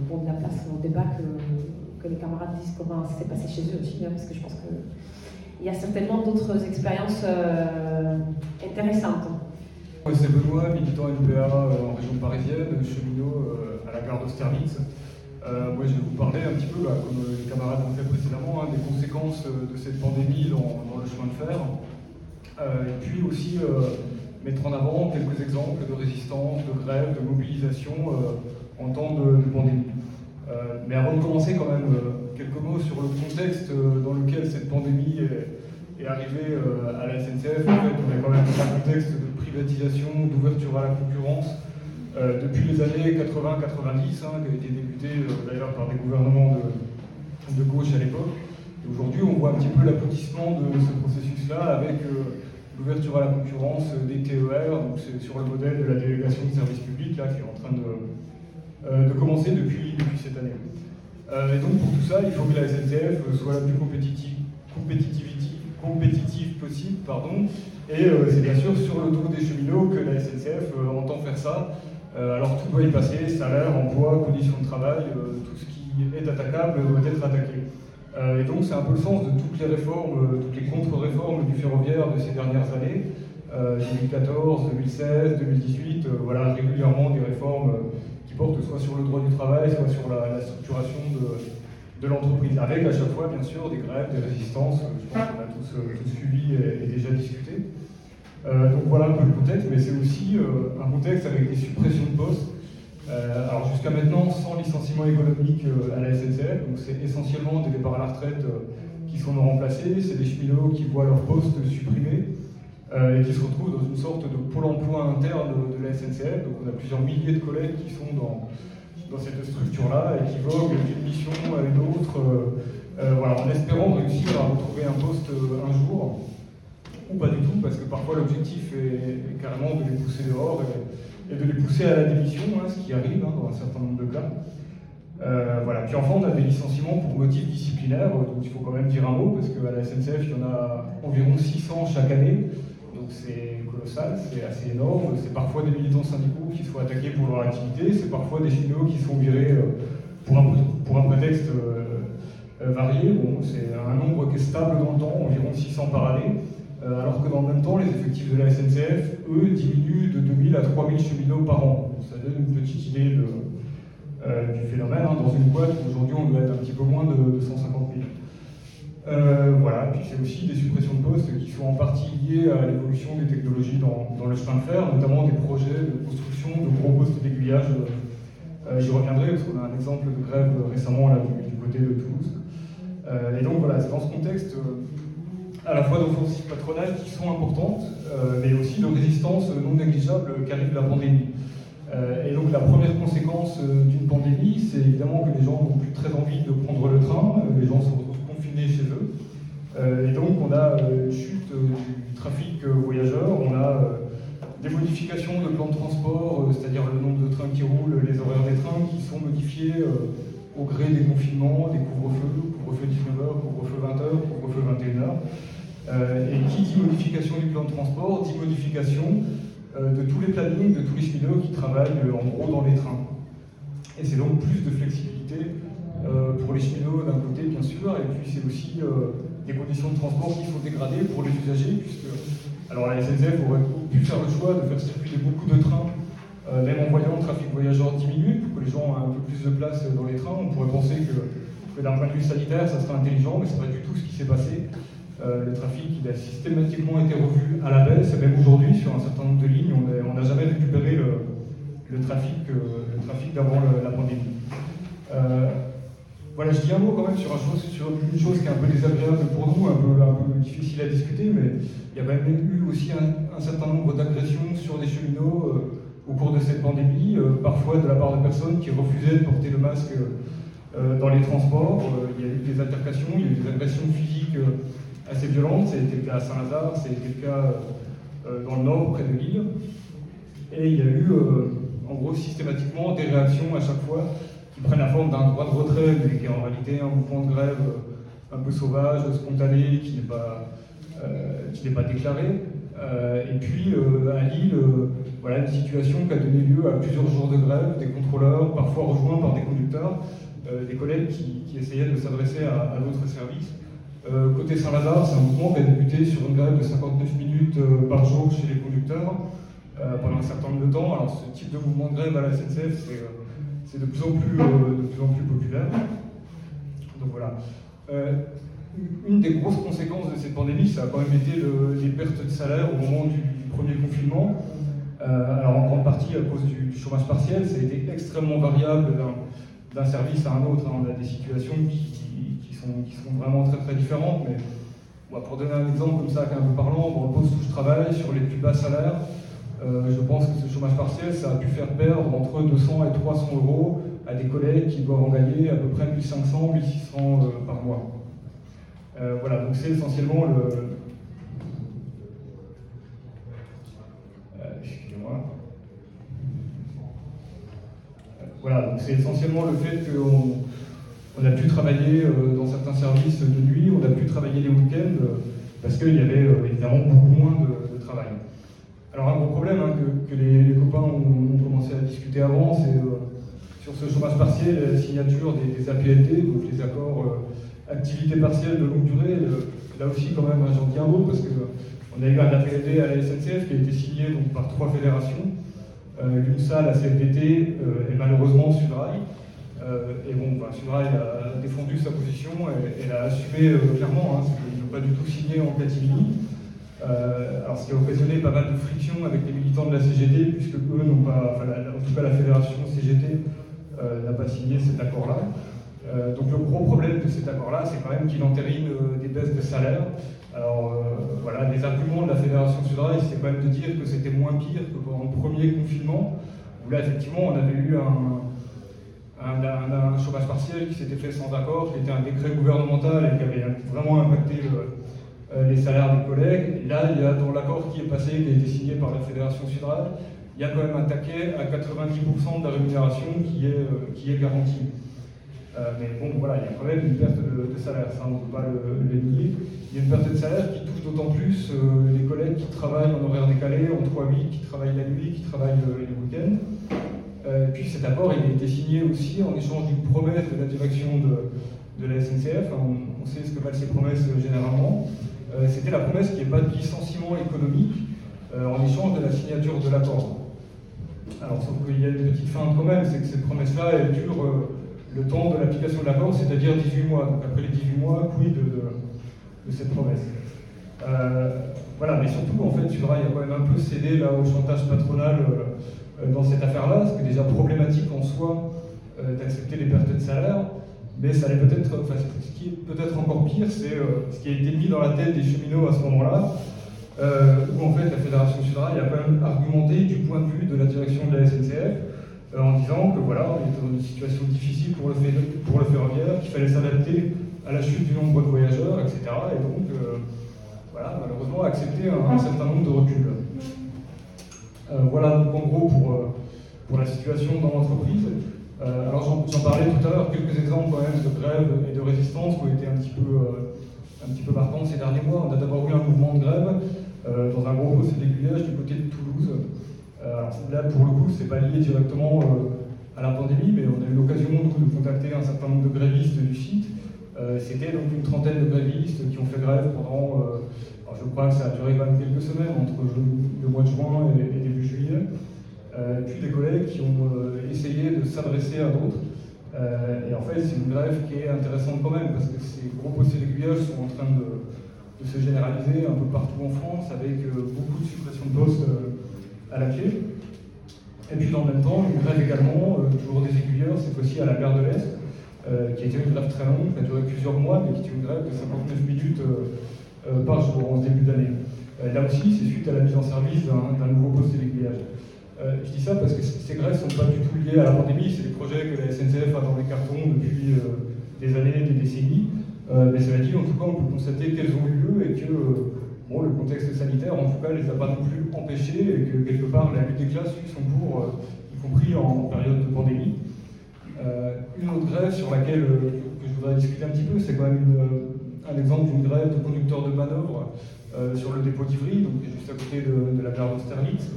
[0.10, 3.62] bon, de la place au débat que, les camarades disent comment ça s'est passé chez
[3.62, 7.26] eux aussi, hein, parce que je pense qu'il y a certainement d'autres expériences
[8.63, 9.28] intéressantes.
[10.12, 14.78] C'est Benoît, militant NPA euh, en région parisienne, cheminot euh, à la gare d'Austerlitz.
[15.45, 18.63] Euh, je vais vous parler un petit peu, bah, comme les camarades ont fait précédemment,
[18.63, 21.60] hein, des conséquences de cette pandémie dans, le chemin de fer.
[22.62, 23.60] et puis aussi
[24.45, 27.93] mettre en avant quelques exemples de résistance, de grève, de mobilisation
[28.79, 29.91] en temps de, pandémie.
[30.88, 31.91] mais avant de commencer, quand même,
[32.38, 36.56] quelques mots sur le contexte dans lequel cette pandémie est, est arrivée
[36.88, 37.67] à la SNCF.
[37.67, 41.47] En fait, on est quand même dans un contexte de privatisation, d'ouverture à la concurrence
[42.15, 43.26] euh, depuis les années 80-90,
[44.23, 46.60] hein, qui a été débuté euh, d'ailleurs par des gouvernements
[47.49, 48.38] de, gauche à l'époque.
[48.86, 52.38] Et aujourd'hui, on voit un petit peu l'aboutissement de ce processus-là avec euh,
[52.78, 56.54] l'ouverture à la concurrence des TER, donc c'est sur le modèle de la délégation de
[56.54, 60.49] service public là, qui est en train de, de commencer depuis, cette année.
[60.49, 64.34] et donc pour tout ça, il faut que la SNCF soit la plus compétitive,
[66.60, 66.97] possible,
[67.89, 71.19] et euh, c'est bien sûr sur le dos des cheminots que la SNCF euh, entend
[71.19, 71.80] faire ça.
[72.15, 76.30] Euh, alors tout doit y passer, salaire, emploi, conditions de travail, tout ce qui est
[76.30, 77.60] attaquable doit être attaqué.
[78.39, 81.54] et donc c'est un peu le sens de toutes les réformes, toutes les contre-réformes du
[81.54, 83.13] ferroviaire de ces dernières années,
[83.52, 87.73] 2014, 2016, 2018, voilà régulièrement des réformes
[88.28, 91.02] qui portent soit sur le droit du travail, soit sur la, structuration
[92.02, 95.41] de, l'entreprise, avec à chaque fois bien sûr des grèves, des résistances, je pense qu'on
[95.41, 97.54] a tous, suivi et déjà discuté.
[98.45, 101.56] Euh, donc voilà un peu le contexte, mais c'est aussi euh, un contexte avec des
[101.56, 102.49] suppressions de postes.
[103.10, 105.63] Euh, alors jusqu'à maintenant, sans licenciement économique
[105.95, 108.45] à la SNCF, donc c'est essentiellement des départs à la retraite
[109.08, 112.25] qui sont remplacés, c'est des cheminots qui voient leur poste supprimés
[112.95, 116.45] et qui se retrouvent dans une sorte de pôle emploi interne de, la SNCF.
[116.45, 118.47] Donc on a plusieurs milliers de collègues qui sont dans,
[119.12, 122.19] dans cette structure-là et qui voguent d'une mission à une autre,
[122.97, 126.19] voilà, en espérant réussir à retrouver un poste un jour
[127.12, 131.36] ou pas du tout, parce que parfois l'objectif est, carrément de les pousser dehors et,
[131.36, 134.00] de les pousser à la démission, hein, ce qui arrive hein, dans un certain nombre
[134.00, 134.30] de cas.
[135.21, 135.82] Euh, voilà.
[135.82, 139.08] Puis enfin, on a des licenciements pour motifs disciplinaires, donc il faut quand même dire
[139.08, 142.50] un mot, parce qu'à la SNCF, il y en a environ 600 chaque année,
[142.94, 145.15] donc c'est colossal, c'est assez énorme.
[145.21, 148.86] C'est parfois des militants syndicaux qui sont attaqués pour leur activité, c'est parfois des chinois
[148.88, 149.77] qui sont virés euh,
[150.25, 150.54] pour un,
[150.86, 153.12] pour un prétexte euh, varié.
[153.12, 156.42] Bon, c'est un nombre qui est stable dans le temps, environ 600 par année.
[156.86, 160.19] Euh, alors que dans le même temps, les effectifs de la SNCF, eux, diminuent de
[160.19, 161.92] 2000 à 3000 cheminots par an.
[162.10, 165.04] ça donne une petite idée de, du phénomène.
[165.04, 165.15] Hein.
[165.21, 167.92] Dans une boîte, aujourd'hui, on doit être un petit peu moins de, 150
[169.06, 169.60] 000.
[169.62, 173.12] voilà, puis c'est aussi des suppressions de postes qui sont en partie liées à l'évolution
[173.17, 177.23] des technologies dans, le chemin de fer, notamment des projets de construction de gros postes
[177.23, 177.67] d'aiguillage.
[178.79, 181.17] J'y reviendrai parce qu'on a un exemple de grève récemment là,
[181.48, 182.31] du, côté de Toulouse.
[183.40, 184.56] et donc voilà, c'est dans ce contexte
[185.66, 190.46] à la fois d'offensives patronales qui sont importantes, euh, mais aussi de résistance non négligeable
[190.48, 191.28] qu'arrive la pandémie.
[191.94, 195.78] Euh, et donc la première conséquence euh, d'une pandémie, c'est évidemment que les gens n'ont
[195.78, 199.14] plus très envie de prendre le train, les gens se retrouvent confinés chez eux.
[200.08, 204.00] et donc on a une chute du trafic voyageur, on a
[204.62, 208.44] des modifications de plan de transport, c'est-à-dire le nombre de trains qui roulent, les horaires
[208.50, 209.74] des trains qui sont modifiés
[210.58, 215.52] au gré des confinements, des couvre-feux, couvre-feu 19h, couvre-feu 20h, couvre-feu 21h.
[215.90, 219.23] Euh, et qui dit modification du plan de transport, dit modification
[219.75, 222.65] euh, de tous les plannings, de tous les cheminots qui travaillent euh, en gros dans
[222.65, 223.06] les trains.
[224.00, 225.36] Et c'est donc plus de flexibilité
[226.44, 228.81] pour les cheminots d'un côté, bien sûr, et puis c'est aussi
[229.48, 232.12] des conditions de transport qui sont dégradées pour les usagers, puisque
[232.69, 235.86] alors la SNCF aurait pu faire le choix de faire circuler beaucoup de trains,
[236.65, 239.50] même en voyant le trafic voyageur diminuer, pour que les gens aient un peu plus
[239.50, 240.36] de place dans les trains.
[240.42, 243.54] On pourrait penser que, que d'un point de vue sanitaire, ça serait intelligent, mais ce
[243.54, 244.67] n'est pas du tout ce qui s'est passé.
[245.22, 249.00] Euh, le trafic a systématiquement été revu à la baisse, et même aujourd'hui, sur un
[249.00, 249.74] certain nombre de lignes,
[250.10, 254.42] on n'a jamais récupéré le, trafic, euh, trafic d'avant la pandémie.
[255.14, 255.50] Euh,
[256.36, 259.20] voilà, je dis un mot quand même sur, une chose qui est un peu désagréable
[259.36, 261.62] pour nous, un peu, difficile à discuter, mais
[261.96, 265.78] il y a même eu aussi un, certain nombre d'agressions sur des cheminots
[266.10, 269.52] au cours de cette pandémie, parfois de la part de personnes qui refusaient de porter
[269.52, 269.94] le masque
[271.00, 271.84] dans les transports.
[272.18, 274.38] il y a eu des altercations, il y a eu des agressions physiques
[275.10, 275.67] assez violente.
[275.69, 277.54] C'était le cas à Saint-Lazare, c'était le cas
[278.25, 279.43] euh, dans le nord, près de Lille.
[280.56, 284.06] Et il y a eu, euh, en gros, systématiquement des réactions à chaque fois
[284.54, 287.21] qui prennent la forme d'un droit de retrait, mais qui est en réalité un mouvement
[287.25, 290.49] de grève euh, un peu sauvage, spontané, qui n'est pas,
[291.54, 292.23] qui n'est pas déclaré.
[292.23, 293.75] et puis
[294.12, 294.56] à Lille,
[295.21, 298.85] voilà une situation qui a donné lieu à plusieurs jours de grève, des contrôleurs, parfois
[298.85, 299.99] rejoints par des conducteurs,
[300.67, 303.54] des collègues qui, essayaient de s'adresser à, à d'autres services
[304.12, 307.58] euh, côté Saint-Lazare, c'est un mouvement qui a débuté sur une grève de 59 minutes
[307.58, 309.13] euh, par jour chez les conducteurs
[309.79, 310.93] euh, pendant un certain nombre de temps.
[310.93, 312.85] Alors ce type de mouvement de grève à la SNCF,
[313.65, 315.67] c'est de, plus en plus, de plus en plus populaire.
[316.99, 317.37] Donc voilà.
[319.08, 321.41] une des grosses conséquences de cette pandémie, ça a quand même été
[321.81, 323.19] les pertes de salaire au moment du,
[323.56, 324.43] premier confinement.
[324.99, 328.93] alors en grande partie à cause du, chômage partiel, ça a été extrêmement variable
[329.73, 330.65] d'un service à un autre.
[330.67, 330.83] Hein.
[330.83, 332.02] On a des situations qui
[332.86, 334.28] qui sont vraiment très très différentes.
[334.28, 334.38] Mais
[335.22, 337.94] pour donner un exemple comme ça un peu parlant, dans le poste où je travaille,
[337.94, 338.96] sur les plus bas salaires,
[339.64, 342.94] euh, je pense que ce chômage partiel, ça a pu faire perdre entre 200 et
[343.00, 347.46] 300 euros à des collègues qui doivent en gagner à peu près 1500, 1600 euh,
[347.46, 347.92] par mois.
[349.00, 350.78] Euh, voilà, donc c'est essentiellement le.
[354.62, 355.24] Excusez-moi.
[358.42, 360.44] Voilà, donc c'est essentiellement le fait qu'on
[361.20, 364.50] on a pu travailler euh, dans certains services de nuit, on a pu travailler les
[364.50, 365.20] week-ends euh,
[365.62, 368.08] parce qu'il y avait euh, évidemment beaucoup moins de, travail.
[368.94, 369.74] Alors un gros problème hein,
[370.10, 372.80] que, les, copains ont, commencé à discuter avant, c'est
[373.62, 377.24] sur ce chômage partiel, la signature des, APLD, donc les accords
[377.70, 379.18] activité partielle de longue durée.
[379.80, 382.96] là aussi quand même j'en dis un mot parce qu'on a eu un APLD à
[382.96, 385.28] la SNCF qui a été signé par trois fédérations,
[386.02, 389.00] l'UNSA, la CFDT et malheureusement Sudrail.
[389.66, 392.32] Euh, et bon, bah, a défendu sa position
[392.82, 394.20] et, l'a assumé euh, clairement.
[394.20, 394.26] Hein,
[394.60, 396.18] n'ont pas du tout signé en catimini.
[396.84, 399.82] Euh, alors, ce qui a occasionné pas mal de frictions avec les militants de la
[399.82, 403.20] CGT, puisque eux n'ont pas, en tout cas la fédération CGT
[404.06, 405.18] n'a pas signé cet accord-là.
[406.16, 408.70] donc le gros problème de cet accord-là, c'est quand même qu'il entérine
[409.02, 409.82] des baisses de salaire.
[410.34, 410.84] Alors
[411.22, 414.34] voilà, les arguments de la Fédération Sudrail, c'est quand même de dire que c'était moins
[414.34, 416.20] pire que pendant le premier confinement,
[416.66, 418.24] où là effectivement on avait eu un,
[420.04, 423.45] chômage partiel qui s'était fait sans accord, qui était un décret gouvernemental et qui avait
[423.71, 424.41] vraiment impacté
[425.35, 426.67] euh, les salaires des collègues.
[426.67, 428.99] là, il y a dans l'accord qui est passé, qui a été signé par la
[428.99, 429.85] Fédération Sudrail,
[430.35, 433.93] il y a quand même un taquet à 90% de la rémunération qui est, euh,
[433.95, 434.73] qui est garantie.
[435.58, 438.15] Euh, mais bon, voilà, il y a quand même une perte de, salaire, ça on
[438.15, 439.31] ne peut pas le, nier.
[439.71, 441.51] Il y a une perte de salaire qui touche d'autant plus
[441.93, 445.58] les collègues qui travaillent en horaire décalé, en 3-8, qui travaillent la nuit, qui travaillent
[445.79, 446.37] les week-ends.
[447.26, 450.48] Euh, puis cet accord il a été signé aussi en échange d'une promesse de la
[450.48, 452.52] direction de, la SNCF.
[452.52, 454.88] On, sait ce que valent ces promesses euh, généralement.
[455.36, 457.76] Euh, c'était la promesse qu'il n'y ait pas de licenciement économique
[458.36, 460.21] en échange de la signature de l'accord.
[461.21, 463.92] Alors, sauf qu'il y a une petite fin quand même, c'est que cette promesse-là, elle
[463.92, 464.48] dure
[464.96, 467.06] le temps de l'application de l'accord, c'est-à-dire 18 mois.
[467.06, 468.42] Donc après les 18 mois, quid de,
[469.46, 470.02] de, cette promesse?
[471.78, 474.26] Voilà, mais surtout, en fait, Sudra, il a quand même un peu cédé là, au
[474.26, 475.19] chantage patronal
[476.12, 478.51] dans cette affaire-là, ce qui est déjà problématique en soi
[479.19, 480.45] d'accepter les pertes de salaire.
[480.99, 484.29] Mais ça allait peut-être, enfin, ce qui est peut-être encore pire, c'est euh, ce qui
[484.29, 486.35] a été mis dans la tête des cheminots à ce moment-là,
[487.01, 490.45] euh, où en fait la Fédération Sudrail a quand même argumenté du point de vue
[490.45, 491.77] de la direction de la SNCF
[492.35, 494.95] euh, en disant que voilà, on était dans une situation difficile pour le,
[495.45, 497.13] pour le ferroviaire, qu'il fallait s'adapter
[497.47, 498.99] à la chute du nombre de voyageurs, etc.
[499.33, 499.67] Et donc,
[500.71, 503.08] voilà, malheureusement, accepter un, un, certain nombre de reculs.
[504.91, 506.15] voilà donc en gros pour,
[506.67, 506.85] pour la
[507.41, 508.08] dans l'entreprise.
[508.62, 511.81] Euh, alors j'en parlais tout à l'heure, quelques exemples quand même de grève et de
[511.81, 514.31] résistance qui ont été un petit peu, euh, un petit peu
[514.65, 515.27] ces derniers mois.
[515.29, 516.47] On a d'abord eu un mouvement de grève
[517.08, 519.35] euh, dans un gros procès d'aiguillage du côté de Toulouse.
[520.01, 522.21] alors là, pour le coup, c'est pas lié directement
[522.95, 526.17] à la pandémie, mais on a eu l'occasion de contacter un certain nombre de grévistes
[526.17, 526.67] du site.
[527.39, 530.23] C'était donc une trentaine de grévistes qui ont fait grève pendant,
[530.99, 532.73] je crois que ça a duré quand même quelques semaines, entre
[533.41, 535.08] le mois de juin et début juillet.
[535.78, 539.02] Euh, puis des collègues qui ont euh, essayé de s'adresser à d'autres.
[539.56, 542.69] Euh, et en fait, c'est une grève qui est intéressante quand même, parce que ces
[542.78, 544.44] gros postes d'aiguillage sont en train de,
[545.04, 548.63] se généraliser un peu partout en France, avec beaucoup de suppressions de postes
[549.52, 550.00] à la clé.
[551.12, 554.26] Et puis dans le même temps, une grève également, toujours des aiguilleurs, cette fois-ci à
[554.26, 557.38] la gare de l'Est, qui a été une grève très longue, qui a duré plusieurs
[557.38, 559.21] mois, mais qui était une grève de 59 minutes
[560.26, 561.32] par jour en début d'année.
[561.94, 564.80] là aussi, c'est suite à la mise en service d'un nouveau poste d'aiguillage.
[565.42, 567.63] Euh, je dis ça parce que ces grèves ne sont pas du tout liées à
[567.63, 571.36] la pandémie, c'est des projets que la SNCF a dans les cartons depuis euh, des
[571.36, 572.29] années, des décennies.
[572.71, 575.13] Euh, mais cela dit, en tout cas, on peut constater qu'elles ont eu lieu et
[575.19, 575.34] que
[576.10, 579.17] bon, le contexte sanitaire, en tout cas, les a pas non plus empêchées et que
[579.27, 581.19] quelque part, la lutte des classes suit son cours,
[581.52, 583.15] y compris en période de pandémie.
[584.62, 587.79] une autre grève sur laquelle que je voudrais discuter un petit peu, c'est quand même
[588.50, 590.54] un exemple d'une grève de conducteurs de manœuvre
[591.15, 594.10] sur le dépôt d'Ivry, donc juste à côté de, de la gare d'Austerlitz.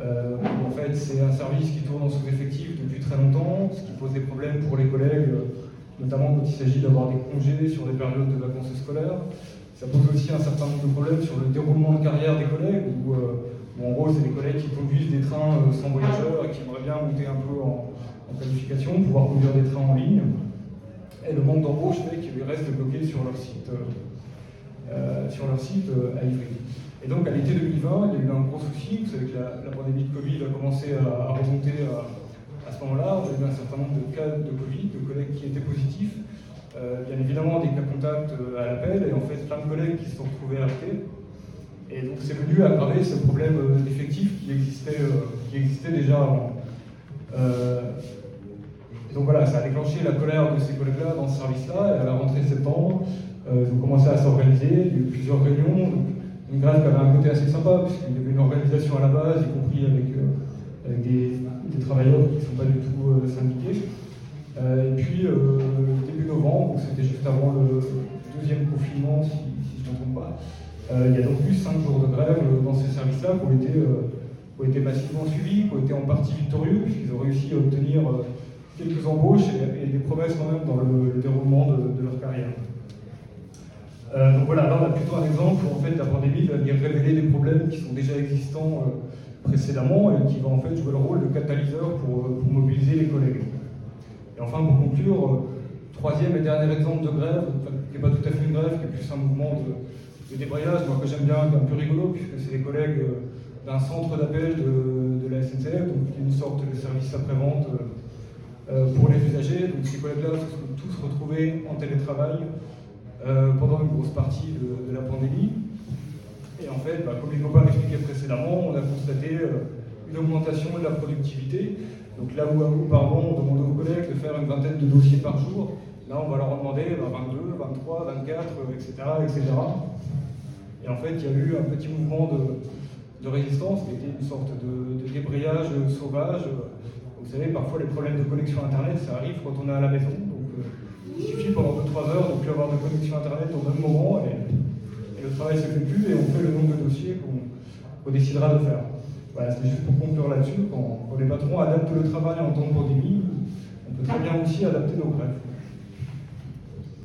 [0.00, 0.36] Euh,
[0.66, 4.12] en fait, c'est un service qui tourne en sous-effectif depuis très longtemps, ce qui pose
[4.12, 5.34] des problèmes pour les collègues,
[5.98, 9.18] notamment quand il s'agit d'avoir des congés sur des périodes de vacances scolaires.
[9.74, 12.86] Ça pose aussi un certain nombre de problèmes sur le déroulement de carrière des collègues,
[13.04, 16.50] où, euh, en gros, c'est des collègues qui conduisent des trains euh, sans voyageurs et
[16.50, 17.90] qui aimeraient bien monter un peu en,
[18.38, 20.22] qualification, pouvoir conduire des trains en ligne.
[21.28, 23.68] Et le manque d'embauche fait qu'ils restent bloqués sur leur site,
[25.30, 25.90] sur leur site
[26.20, 26.46] à Ivry.
[27.04, 29.38] Et donc à l'été 2020, il y a eu un gros souci, vous savez que
[29.38, 31.86] la, pandémie de Covid a commencé à, remonter
[32.66, 35.34] à, ce moment-là, on a eu un certain nombre de cas de Covid, de collègues
[35.34, 36.16] qui étaient positifs,
[36.76, 39.98] euh, bien évidemment des cas contacts euh, à l'appel, et en fait plein de collègues
[39.98, 41.06] qui se sont retrouvés arrêtés.
[41.90, 44.98] Et donc c'est venu aggraver ce problème euh, d'effectifs qui existait,
[45.50, 46.52] qui existait déjà avant.
[49.14, 52.04] donc voilà, ça a déclenché la colère de ces collègues-là dans ce service-là, et à
[52.04, 53.06] la rentrée de septembre,
[53.50, 56.04] ils ont commencé à s'organiser, il y a eu plusieurs réunions,
[56.52, 59.08] une grève qui avait un côté assez sympa, puisqu'il y avait une organisation à la
[59.08, 63.88] base, y compris avec, euh, des, travailleurs qui ne sont pas du tout euh, syndiqués.
[64.60, 65.28] Euh, et puis,
[66.06, 67.80] début novembre, c'était juste avant le
[68.40, 69.30] deuxième confinement, si,
[69.84, 70.38] je ne me trompe pas,
[71.06, 73.70] il y a donc eu cinq jours de grève dans ces services-là qui ont été,
[74.58, 78.00] ont été massivement suivis, qui ont été en partie victorieux, puisqu'ils ont réussi à obtenir
[78.78, 79.48] quelques embauches
[79.82, 82.48] et, des promesses quand même dans le, déroulement de leur carrière.
[84.16, 86.56] Euh, donc voilà, là on a plutôt un exemple où en fait la pandémie va
[86.56, 90.74] venir révéler des problèmes qui sont déjà existants euh, précédemment et qui va en fait
[90.76, 93.42] jouer le rôle de catalyseur pour, euh, mobiliser les collègues.
[94.36, 95.44] Et enfin pour conclure,
[95.92, 97.44] troisième et dernier exemple de grève,
[97.90, 99.62] qui n'est pas tout à fait une grève, qui est plus un mouvement
[100.30, 103.00] de, débrayage, moi que j'aime bien, un peu rigolo, puisque c'est des collègues
[103.66, 107.66] d'un centre d'appel de, la SNCF, donc une sorte de service après-vente
[108.96, 109.68] pour les usagers.
[109.68, 112.38] Donc ces collègues-là se sont tous retrouvés en télétravail
[113.26, 115.50] euh, pendant une grosse partie de, la pandémie.
[116.62, 119.66] Et en fait, bah, comme les copains l'expliquaient précédemment, on a constaté euh,
[120.08, 121.78] une augmentation de la productivité.
[122.16, 125.36] Donc là où auparavant on demandait aux collègues de faire une vingtaine de dossiers par
[125.38, 125.72] jour,
[126.08, 128.44] là on va leur demander 22, 23, 24,
[128.74, 128.92] etc.,
[129.22, 129.42] etc.
[130.84, 132.30] Et en fait, il y a eu un petit mouvement
[133.22, 135.66] de, résistance qui était une sorte de, débrayage
[135.98, 136.42] sauvage.
[137.20, 139.88] Vous savez, parfois les problèmes de connexion Internet, ça arrive quand on est à la
[139.88, 140.10] maison.
[141.18, 144.36] Il suffit pendant 2-3 heures de plus avoir de connexion Internet au même moment et,
[145.20, 147.16] le travail se fait et on fait le nombre de dossiers
[148.04, 148.82] qu'on décidera de faire.
[149.34, 152.66] Voilà, c'est juste pour conclure là-dessus, quand, quand, les patrons adaptent le travail en temps
[152.66, 153.22] de pandémie,
[153.88, 155.47] on peut très bien aussi adapter nos grèves.